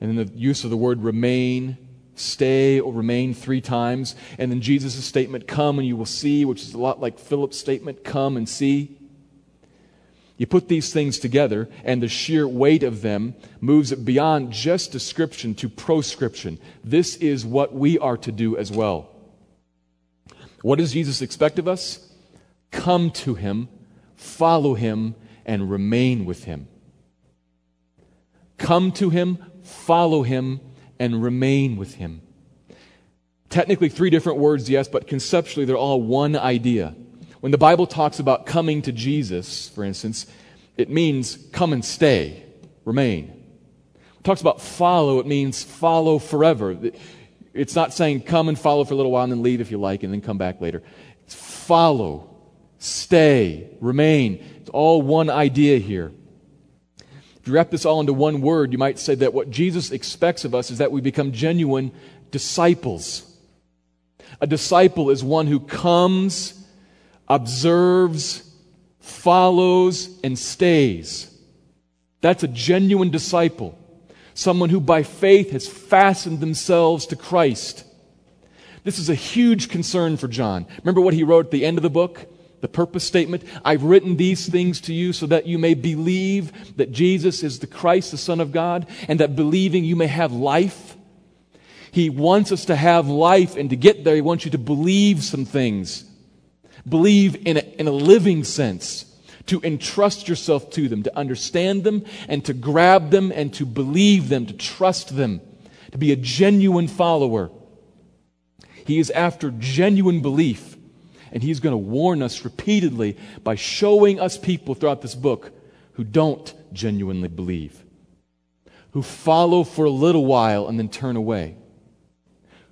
And 0.00 0.16
then 0.16 0.26
the 0.26 0.32
use 0.38 0.62
of 0.62 0.70
the 0.70 0.76
word 0.76 1.02
remain 1.02 1.76
stay 2.14 2.78
or 2.78 2.92
remain 2.92 3.34
three 3.34 3.60
times. 3.60 4.14
And 4.38 4.52
then 4.52 4.60
Jesus' 4.60 5.04
statement, 5.04 5.48
come 5.48 5.80
and 5.80 5.88
you 5.88 5.96
will 5.96 6.06
see, 6.06 6.44
which 6.44 6.62
is 6.62 6.72
a 6.72 6.78
lot 6.78 7.00
like 7.00 7.18
Philip's 7.18 7.58
statement, 7.58 8.04
come 8.04 8.36
and 8.36 8.48
see. 8.48 8.96
You 10.36 10.46
put 10.46 10.68
these 10.68 10.92
things 10.92 11.18
together, 11.18 11.68
and 11.82 12.00
the 12.00 12.06
sheer 12.06 12.46
weight 12.46 12.84
of 12.84 13.02
them 13.02 13.34
moves 13.60 13.90
it 13.90 14.04
beyond 14.04 14.52
just 14.52 14.92
description 14.92 15.56
to 15.56 15.68
proscription. 15.68 16.60
This 16.84 17.16
is 17.16 17.44
what 17.44 17.74
we 17.74 17.98
are 17.98 18.18
to 18.18 18.30
do 18.30 18.56
as 18.56 18.70
well. 18.70 19.17
What 20.62 20.78
does 20.78 20.92
Jesus 20.92 21.22
expect 21.22 21.58
of 21.58 21.68
us? 21.68 22.12
Come 22.70 23.10
to 23.12 23.34
him, 23.34 23.68
follow 24.16 24.74
him, 24.74 25.14
and 25.46 25.70
remain 25.70 26.24
with 26.24 26.44
him. 26.44 26.68
Come 28.58 28.92
to 28.92 29.10
him, 29.10 29.38
follow 29.62 30.22
him, 30.22 30.60
and 30.98 31.22
remain 31.22 31.76
with 31.76 31.94
him. 31.94 32.22
Technically, 33.48 33.88
three 33.88 34.10
different 34.10 34.38
words, 34.38 34.68
yes, 34.68 34.88
but 34.88 35.06
conceptually, 35.06 35.64
they're 35.64 35.76
all 35.76 36.02
one 36.02 36.36
idea. 36.36 36.94
When 37.40 37.52
the 37.52 37.58
Bible 37.58 37.86
talks 37.86 38.18
about 38.18 38.46
coming 38.46 38.82
to 38.82 38.92
Jesus, 38.92 39.68
for 39.68 39.84
instance, 39.84 40.26
it 40.76 40.90
means 40.90 41.38
come 41.52 41.72
and 41.72 41.84
stay, 41.84 42.44
remain. 42.84 43.32
It 44.18 44.24
talks 44.24 44.40
about 44.40 44.60
follow, 44.60 45.18
it 45.20 45.26
means 45.26 45.62
follow 45.62 46.18
forever. 46.18 46.76
It's 47.58 47.74
not 47.74 47.92
saying 47.92 48.22
come 48.22 48.48
and 48.48 48.58
follow 48.58 48.84
for 48.84 48.94
a 48.94 48.96
little 48.96 49.12
while 49.12 49.24
and 49.24 49.32
then 49.32 49.42
leave 49.42 49.60
if 49.60 49.70
you 49.70 49.78
like 49.78 50.02
and 50.02 50.12
then 50.12 50.20
come 50.20 50.38
back 50.38 50.60
later. 50.60 50.82
It's 51.24 51.34
follow, 51.34 52.30
stay, 52.78 53.70
remain. 53.80 54.44
It's 54.60 54.70
all 54.70 55.02
one 55.02 55.28
idea 55.28 55.78
here 55.78 56.12
If 57.40 57.48
you 57.48 57.54
wrap 57.54 57.70
this 57.70 57.84
all 57.84 58.00
into 58.00 58.12
one 58.12 58.40
word, 58.40 58.72
you 58.72 58.78
might 58.78 58.98
say 58.98 59.14
that 59.16 59.34
what 59.34 59.50
Jesus 59.50 59.90
expects 59.90 60.44
of 60.44 60.54
us 60.54 60.70
is 60.70 60.78
that 60.78 60.92
we 60.92 61.00
become 61.00 61.32
genuine 61.32 61.92
disciples. 62.30 63.24
A 64.40 64.46
disciple 64.46 65.10
is 65.10 65.24
one 65.24 65.46
who 65.46 65.60
comes, 65.60 66.54
observes, 67.26 68.48
follows, 69.00 70.20
and 70.22 70.38
stays. 70.38 71.34
That's 72.20 72.42
a 72.42 72.48
genuine 72.48 73.10
disciple. 73.10 73.78
Someone 74.34 74.70
who 74.70 74.80
by 74.80 75.02
faith 75.02 75.50
has 75.50 75.68
fastened 75.68 76.40
themselves 76.40 77.06
to 77.06 77.16
Christ. 77.16 77.84
This 78.84 78.98
is 78.98 79.10
a 79.10 79.14
huge 79.14 79.68
concern 79.68 80.16
for 80.16 80.28
John. 80.28 80.66
Remember 80.82 81.00
what 81.00 81.14
he 81.14 81.24
wrote 81.24 81.46
at 81.46 81.50
the 81.50 81.64
end 81.64 81.78
of 81.78 81.82
the 81.82 81.90
book? 81.90 82.26
the 82.60 82.68
purpose 82.68 83.04
statement 83.04 83.44
I've 83.64 83.84
written 83.84 84.16
these 84.16 84.48
things 84.48 84.80
to 84.82 84.94
you 84.94 85.12
so 85.12 85.26
that 85.26 85.46
you 85.46 85.58
may 85.58 85.74
believe 85.74 86.76
that 86.76 86.92
Jesus 86.92 87.42
is 87.42 87.58
the 87.58 87.66
Christ, 87.66 88.10
the 88.10 88.18
Son 88.18 88.40
of 88.40 88.52
God, 88.52 88.86
and 89.06 89.20
that 89.20 89.36
believing 89.36 89.84
you 89.84 89.96
may 89.96 90.06
have 90.06 90.32
life. 90.32 90.96
He 91.90 92.10
wants 92.10 92.52
us 92.52 92.66
to 92.66 92.76
have 92.76 93.08
life, 93.08 93.56
and 93.56 93.70
to 93.70 93.76
get 93.76 94.04
there, 94.04 94.14
He 94.14 94.20
wants 94.20 94.44
you 94.44 94.50
to 94.52 94.58
believe 94.58 95.22
some 95.22 95.44
things. 95.44 96.04
Believe 96.88 97.46
in 97.46 97.56
a, 97.56 97.60
in 97.60 97.88
a 97.88 97.92
living 97.92 98.44
sense, 98.44 99.04
to 99.48 99.60
entrust 99.62 100.28
yourself 100.28 100.70
to 100.70 100.88
them, 100.88 101.02
to 101.02 101.16
understand 101.16 101.84
them, 101.84 102.04
and 102.28 102.44
to 102.44 102.54
grab 102.54 103.10
them, 103.10 103.32
and 103.34 103.52
to 103.54 103.66
believe 103.66 104.28
them, 104.28 104.46
to 104.46 104.52
trust 104.52 105.16
them, 105.16 105.40
to 105.92 105.98
be 105.98 106.12
a 106.12 106.16
genuine 106.16 106.88
follower. 106.88 107.50
He 108.86 108.98
is 108.98 109.10
after 109.10 109.50
genuine 109.50 110.22
belief. 110.22 110.76
And 111.30 111.42
he's 111.42 111.60
going 111.60 111.74
to 111.74 111.76
warn 111.76 112.22
us 112.22 112.44
repeatedly 112.44 113.18
by 113.44 113.54
showing 113.54 114.18
us 114.18 114.38
people 114.38 114.74
throughout 114.74 115.02
this 115.02 115.14
book 115.14 115.52
who 115.92 116.04
don't 116.04 116.54
genuinely 116.72 117.28
believe, 117.28 117.84
who 118.92 119.02
follow 119.02 119.62
for 119.62 119.84
a 119.84 119.90
little 119.90 120.24
while 120.24 120.68
and 120.68 120.78
then 120.78 120.88
turn 120.88 121.16
away, 121.16 121.56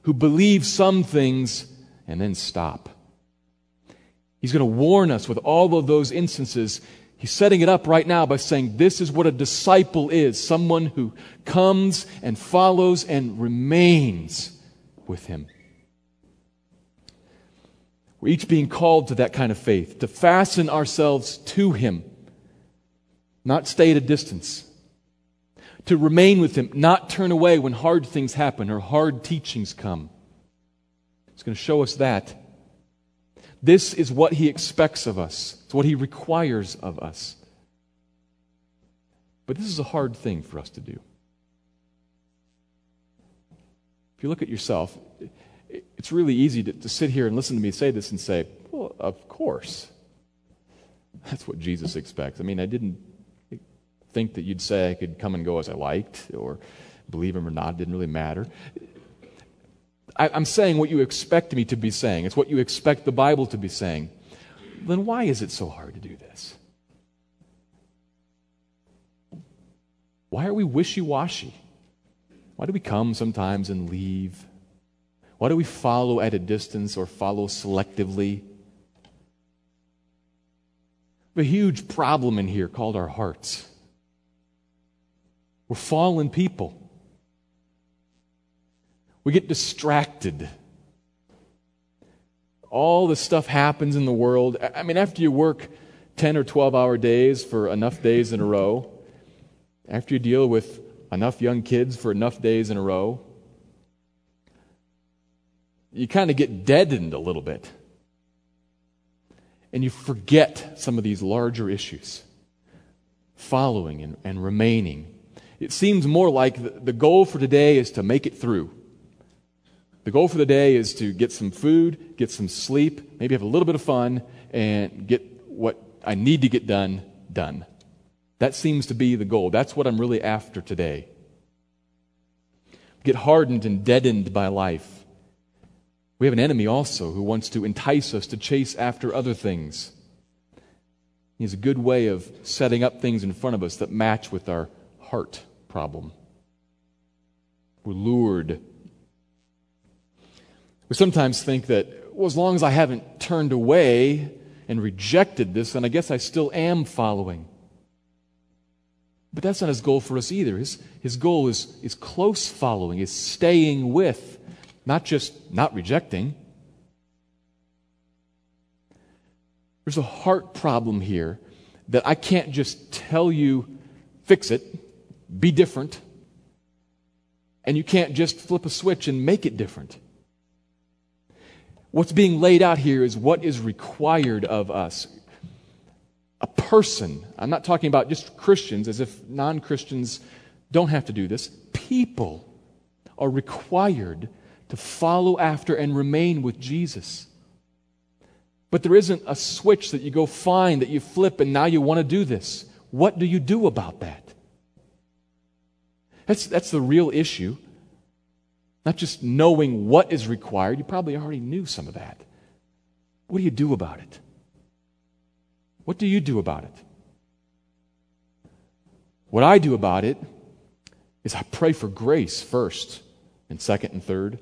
who 0.02 0.14
believe 0.14 0.64
some 0.64 1.04
things 1.04 1.66
and 2.08 2.18
then 2.18 2.34
stop. 2.34 2.95
He's 4.40 4.52
going 4.52 4.60
to 4.60 4.64
warn 4.64 5.10
us 5.10 5.28
with 5.28 5.38
all 5.38 5.76
of 5.76 5.86
those 5.86 6.12
instances. 6.12 6.80
He's 7.16 7.30
setting 7.30 7.60
it 7.62 7.68
up 7.68 7.86
right 7.86 8.06
now 8.06 8.26
by 8.26 8.36
saying 8.36 8.76
this 8.76 9.00
is 9.00 9.10
what 9.10 9.26
a 9.26 9.32
disciple 9.32 10.10
is 10.10 10.42
someone 10.42 10.86
who 10.86 11.14
comes 11.44 12.06
and 12.22 12.38
follows 12.38 13.04
and 13.04 13.40
remains 13.40 14.52
with 15.06 15.26
him. 15.26 15.46
We're 18.20 18.32
each 18.32 18.48
being 18.48 18.68
called 18.68 19.08
to 19.08 19.14
that 19.16 19.32
kind 19.32 19.52
of 19.52 19.58
faith, 19.58 20.00
to 20.00 20.08
fasten 20.08 20.68
ourselves 20.68 21.38
to 21.38 21.72
Him, 21.72 22.02
not 23.44 23.68
stay 23.68 23.90
at 23.90 23.96
a 23.96 24.00
distance, 24.00 24.64
to 25.84 25.96
remain 25.96 26.40
with 26.40 26.56
Him, 26.56 26.70
not 26.74 27.10
turn 27.10 27.30
away 27.30 27.58
when 27.58 27.72
hard 27.72 28.06
things 28.06 28.34
happen 28.34 28.70
or 28.70 28.80
hard 28.80 29.22
teachings 29.22 29.72
come. 29.72 30.10
He's 31.32 31.42
going 31.42 31.54
to 31.54 31.60
show 31.60 31.82
us 31.82 31.94
that. 31.96 32.34
This 33.62 33.94
is 33.94 34.12
what 34.12 34.34
He 34.34 34.48
expects 34.48 35.06
of 35.06 35.18
us, 35.18 35.60
it's 35.64 35.74
what 35.74 35.86
He 35.86 35.94
requires 35.94 36.76
of 36.76 36.98
us. 36.98 37.36
But 39.46 39.56
this 39.56 39.66
is 39.66 39.78
a 39.78 39.84
hard 39.84 40.16
thing 40.16 40.42
for 40.42 40.58
us 40.58 40.70
to 40.70 40.80
do. 40.80 40.98
If 44.16 44.22
you 44.22 44.28
look 44.28 44.42
at 44.42 44.48
yourself, 44.48 44.96
it's 45.68 46.10
really 46.10 46.34
easy 46.34 46.62
to, 46.64 46.72
to 46.72 46.88
sit 46.88 47.10
here 47.10 47.26
and 47.26 47.36
listen 47.36 47.56
to 47.56 47.62
me 47.62 47.70
say 47.70 47.90
this 47.90 48.10
and 48.10 48.18
say, 48.18 48.46
well, 48.70 48.94
of 48.98 49.28
course. 49.28 49.88
That's 51.26 51.46
what 51.46 51.58
Jesus 51.58 51.96
expects. 51.96 52.40
I 52.40 52.44
mean, 52.44 52.60
I 52.60 52.66
didn't 52.66 52.98
think 54.12 54.34
that 54.34 54.42
you'd 54.42 54.62
say 54.62 54.90
I 54.90 54.94
could 54.94 55.18
come 55.18 55.34
and 55.34 55.44
go 55.44 55.58
as 55.58 55.68
I 55.68 55.74
liked 55.74 56.26
or 56.34 56.58
believe 57.10 57.36
him 57.36 57.46
or 57.46 57.50
not. 57.50 57.74
It 57.74 57.76
didn't 57.78 57.94
really 57.94 58.06
matter. 58.06 58.46
I, 60.18 60.30
I'm 60.32 60.44
saying 60.44 60.78
what 60.78 60.90
you 60.90 61.00
expect 61.00 61.54
me 61.54 61.64
to 61.66 61.76
be 61.76 61.90
saying. 61.90 62.24
It's 62.24 62.36
what 62.36 62.48
you 62.48 62.58
expect 62.58 63.04
the 63.04 63.12
Bible 63.12 63.46
to 63.46 63.58
be 63.58 63.68
saying. 63.68 64.10
Then 64.82 65.04
why 65.06 65.24
is 65.24 65.42
it 65.42 65.50
so 65.50 65.68
hard 65.68 65.94
to 65.94 66.00
do 66.00 66.16
this? 66.16 66.54
Why 70.30 70.46
are 70.46 70.54
we 70.54 70.64
wishy 70.64 71.00
washy? 71.00 71.54
Why 72.56 72.66
do 72.66 72.72
we 72.72 72.80
come 72.80 73.14
sometimes 73.14 73.70
and 73.70 73.90
leave? 73.90 74.44
Why 75.38 75.48
do 75.48 75.56
we 75.56 75.64
follow 75.64 76.20
at 76.20 76.34
a 76.34 76.38
distance 76.38 76.96
or 76.96 77.06
follow 77.06 77.46
selectively? 77.46 78.42
We 81.34 81.42
have 81.42 81.46
a 81.46 81.50
huge 81.50 81.88
problem 81.88 82.38
in 82.38 82.48
here 82.48 82.68
called 82.68 82.96
our 82.96 83.08
hearts. 83.08 83.68
We're 85.68 85.76
fallen 85.76 86.30
people. 86.30 86.85
We 89.26 89.32
get 89.32 89.48
distracted. 89.48 90.48
All 92.70 93.08
the 93.08 93.16
stuff 93.16 93.48
happens 93.48 93.96
in 93.96 94.04
the 94.04 94.12
world. 94.12 94.56
I 94.72 94.84
mean, 94.84 94.96
after 94.96 95.20
you 95.20 95.32
work 95.32 95.68
10 96.14 96.36
or 96.36 96.44
12 96.44 96.76
hour 96.76 96.96
days 96.96 97.42
for 97.42 97.66
enough 97.66 98.00
days 98.00 98.32
in 98.32 98.38
a 98.38 98.44
row, 98.44 98.88
after 99.88 100.14
you 100.14 100.20
deal 100.20 100.48
with 100.48 100.78
enough 101.10 101.42
young 101.42 101.62
kids 101.62 101.96
for 101.96 102.12
enough 102.12 102.40
days 102.40 102.70
in 102.70 102.76
a 102.76 102.80
row, 102.80 103.20
you 105.92 106.06
kind 106.06 106.30
of 106.30 106.36
get 106.36 106.64
deadened 106.64 107.12
a 107.12 107.18
little 107.18 107.42
bit. 107.42 107.68
And 109.72 109.82
you 109.82 109.90
forget 109.90 110.78
some 110.78 110.98
of 110.98 111.02
these 111.02 111.20
larger 111.20 111.68
issues 111.68 112.22
following 113.34 114.02
and, 114.02 114.16
and 114.22 114.44
remaining. 114.44 115.12
It 115.58 115.72
seems 115.72 116.06
more 116.06 116.30
like 116.30 116.62
the, 116.62 116.70
the 116.80 116.92
goal 116.92 117.24
for 117.24 117.40
today 117.40 117.78
is 117.78 117.90
to 117.90 118.04
make 118.04 118.24
it 118.24 118.38
through. 118.38 118.70
The 120.06 120.12
goal 120.12 120.28
for 120.28 120.38
the 120.38 120.46
day 120.46 120.76
is 120.76 120.94
to 120.94 121.12
get 121.12 121.32
some 121.32 121.50
food, 121.50 122.14
get 122.16 122.30
some 122.30 122.46
sleep, 122.46 123.18
maybe 123.18 123.34
have 123.34 123.42
a 123.42 123.46
little 123.46 123.66
bit 123.66 123.74
of 123.74 123.82
fun, 123.82 124.22
and 124.52 125.04
get 125.04 125.20
what 125.48 125.82
I 126.04 126.14
need 126.14 126.42
to 126.42 126.48
get 126.48 126.64
done, 126.64 127.02
done. 127.32 127.66
That 128.38 128.54
seems 128.54 128.86
to 128.86 128.94
be 128.94 129.16
the 129.16 129.24
goal. 129.24 129.50
That's 129.50 129.74
what 129.74 129.84
I'm 129.84 130.00
really 130.00 130.22
after 130.22 130.60
today. 130.60 131.08
Get 133.02 133.16
hardened 133.16 133.64
and 133.64 133.84
deadened 133.84 134.32
by 134.32 134.46
life. 134.46 135.04
We 136.20 136.28
have 136.28 136.34
an 136.34 136.38
enemy 136.38 136.68
also 136.68 137.10
who 137.10 137.22
wants 137.22 137.48
to 137.48 137.64
entice 137.64 138.14
us 138.14 138.28
to 138.28 138.36
chase 138.36 138.76
after 138.76 139.12
other 139.12 139.34
things. 139.34 139.90
He 141.36 141.42
has 141.42 141.52
a 141.52 141.56
good 141.56 141.78
way 141.78 142.06
of 142.06 142.30
setting 142.44 142.84
up 142.84 143.00
things 143.00 143.24
in 143.24 143.32
front 143.32 143.56
of 143.56 143.64
us 143.64 143.74
that 143.78 143.90
match 143.90 144.30
with 144.30 144.48
our 144.48 144.68
heart 145.00 145.42
problem. 145.66 146.12
We're 147.82 147.94
lured. 147.94 148.60
We 150.88 150.94
sometimes 150.94 151.42
think 151.42 151.66
that, 151.66 152.14
well, 152.14 152.26
as 152.26 152.36
long 152.36 152.54
as 152.54 152.62
I 152.62 152.70
haven't 152.70 153.20
turned 153.20 153.52
away 153.52 154.30
and 154.68 154.82
rejected 154.82 155.54
this, 155.54 155.72
then 155.72 155.84
I 155.84 155.88
guess 155.88 156.10
I 156.10 156.16
still 156.16 156.50
am 156.54 156.84
following. 156.84 157.46
But 159.32 159.42
that's 159.42 159.60
not 159.60 159.68
his 159.68 159.80
goal 159.80 160.00
for 160.00 160.16
us 160.16 160.32
either. 160.32 160.56
His, 160.56 160.78
his 161.00 161.16
goal 161.16 161.48
is, 161.48 161.76
is 161.82 161.94
close 161.94 162.48
following, 162.48 163.00
is 163.00 163.12
staying 163.12 163.92
with, 163.92 164.38
not 164.86 165.04
just 165.04 165.52
not 165.52 165.74
rejecting. 165.74 166.34
There's 169.84 169.98
a 169.98 170.02
heart 170.02 170.54
problem 170.54 171.00
here 171.00 171.38
that 171.88 172.06
I 172.06 172.14
can't 172.14 172.50
just 172.50 172.92
tell 172.92 173.30
you, 173.30 173.78
fix 174.24 174.50
it, 174.50 174.62
be 175.40 175.52
different, 175.52 176.00
and 177.64 177.76
you 177.76 177.84
can't 177.84 178.14
just 178.14 178.38
flip 178.38 178.64
a 178.64 178.70
switch 178.70 179.06
and 179.06 179.26
make 179.26 179.44
it 179.44 179.56
different. 179.56 179.98
What's 181.96 182.12
being 182.12 182.42
laid 182.42 182.60
out 182.60 182.76
here 182.76 183.02
is 183.02 183.16
what 183.16 183.42
is 183.42 183.58
required 183.58 184.44
of 184.44 184.70
us. 184.70 185.06
A 186.42 186.46
person, 186.46 187.24
I'm 187.38 187.48
not 187.48 187.64
talking 187.64 187.88
about 187.88 188.10
just 188.10 188.36
Christians 188.36 188.86
as 188.86 189.00
if 189.00 189.26
non 189.30 189.60
Christians 189.60 190.20
don't 190.70 190.88
have 190.88 191.06
to 191.06 191.14
do 191.14 191.26
this. 191.26 191.48
People 191.72 192.46
are 193.16 193.30
required 193.30 194.28
to 194.68 194.76
follow 194.76 195.38
after 195.38 195.74
and 195.74 195.96
remain 195.96 196.42
with 196.42 196.60
Jesus. 196.60 197.28
But 198.70 198.82
there 198.82 198.94
isn't 198.94 199.22
a 199.26 199.34
switch 199.34 199.92
that 199.92 200.02
you 200.02 200.10
go 200.10 200.26
find 200.26 200.82
that 200.82 200.90
you 200.90 201.00
flip 201.00 201.40
and 201.40 201.50
now 201.50 201.64
you 201.64 201.80
want 201.80 201.96
to 201.96 202.04
do 202.04 202.26
this. 202.26 202.66
What 202.90 203.18
do 203.18 203.24
you 203.24 203.40
do 203.40 203.66
about 203.66 204.00
that? 204.00 204.34
That's, 206.26 206.46
that's 206.46 206.70
the 206.70 206.80
real 206.82 207.08
issue. 207.08 207.56
Not 208.86 208.96
just 208.96 209.24
knowing 209.24 209.88
what 209.88 210.12
is 210.12 210.28
required, 210.28 210.78
you 210.78 210.84
probably 210.84 211.16
already 211.16 211.40
knew 211.40 211.66
some 211.66 211.88
of 211.88 211.94
that. 211.94 212.20
What 213.26 213.38
do 213.38 213.44
you 213.44 213.50
do 213.50 213.72
about 213.72 213.98
it? 213.98 214.20
What 215.84 215.98
do 215.98 216.06
you 216.06 216.20
do 216.20 216.38
about 216.38 216.62
it? 216.62 216.74
What 219.28 219.42
I 219.42 219.58
do 219.58 219.74
about 219.74 220.04
it 220.04 220.16
is 221.24 221.34
I 221.34 221.42
pray 221.50 221.72
for 221.72 221.88
grace 221.88 222.40
first, 222.40 223.02
and 223.50 223.60
second 223.60 223.92
and 223.92 224.02
third. 224.02 224.38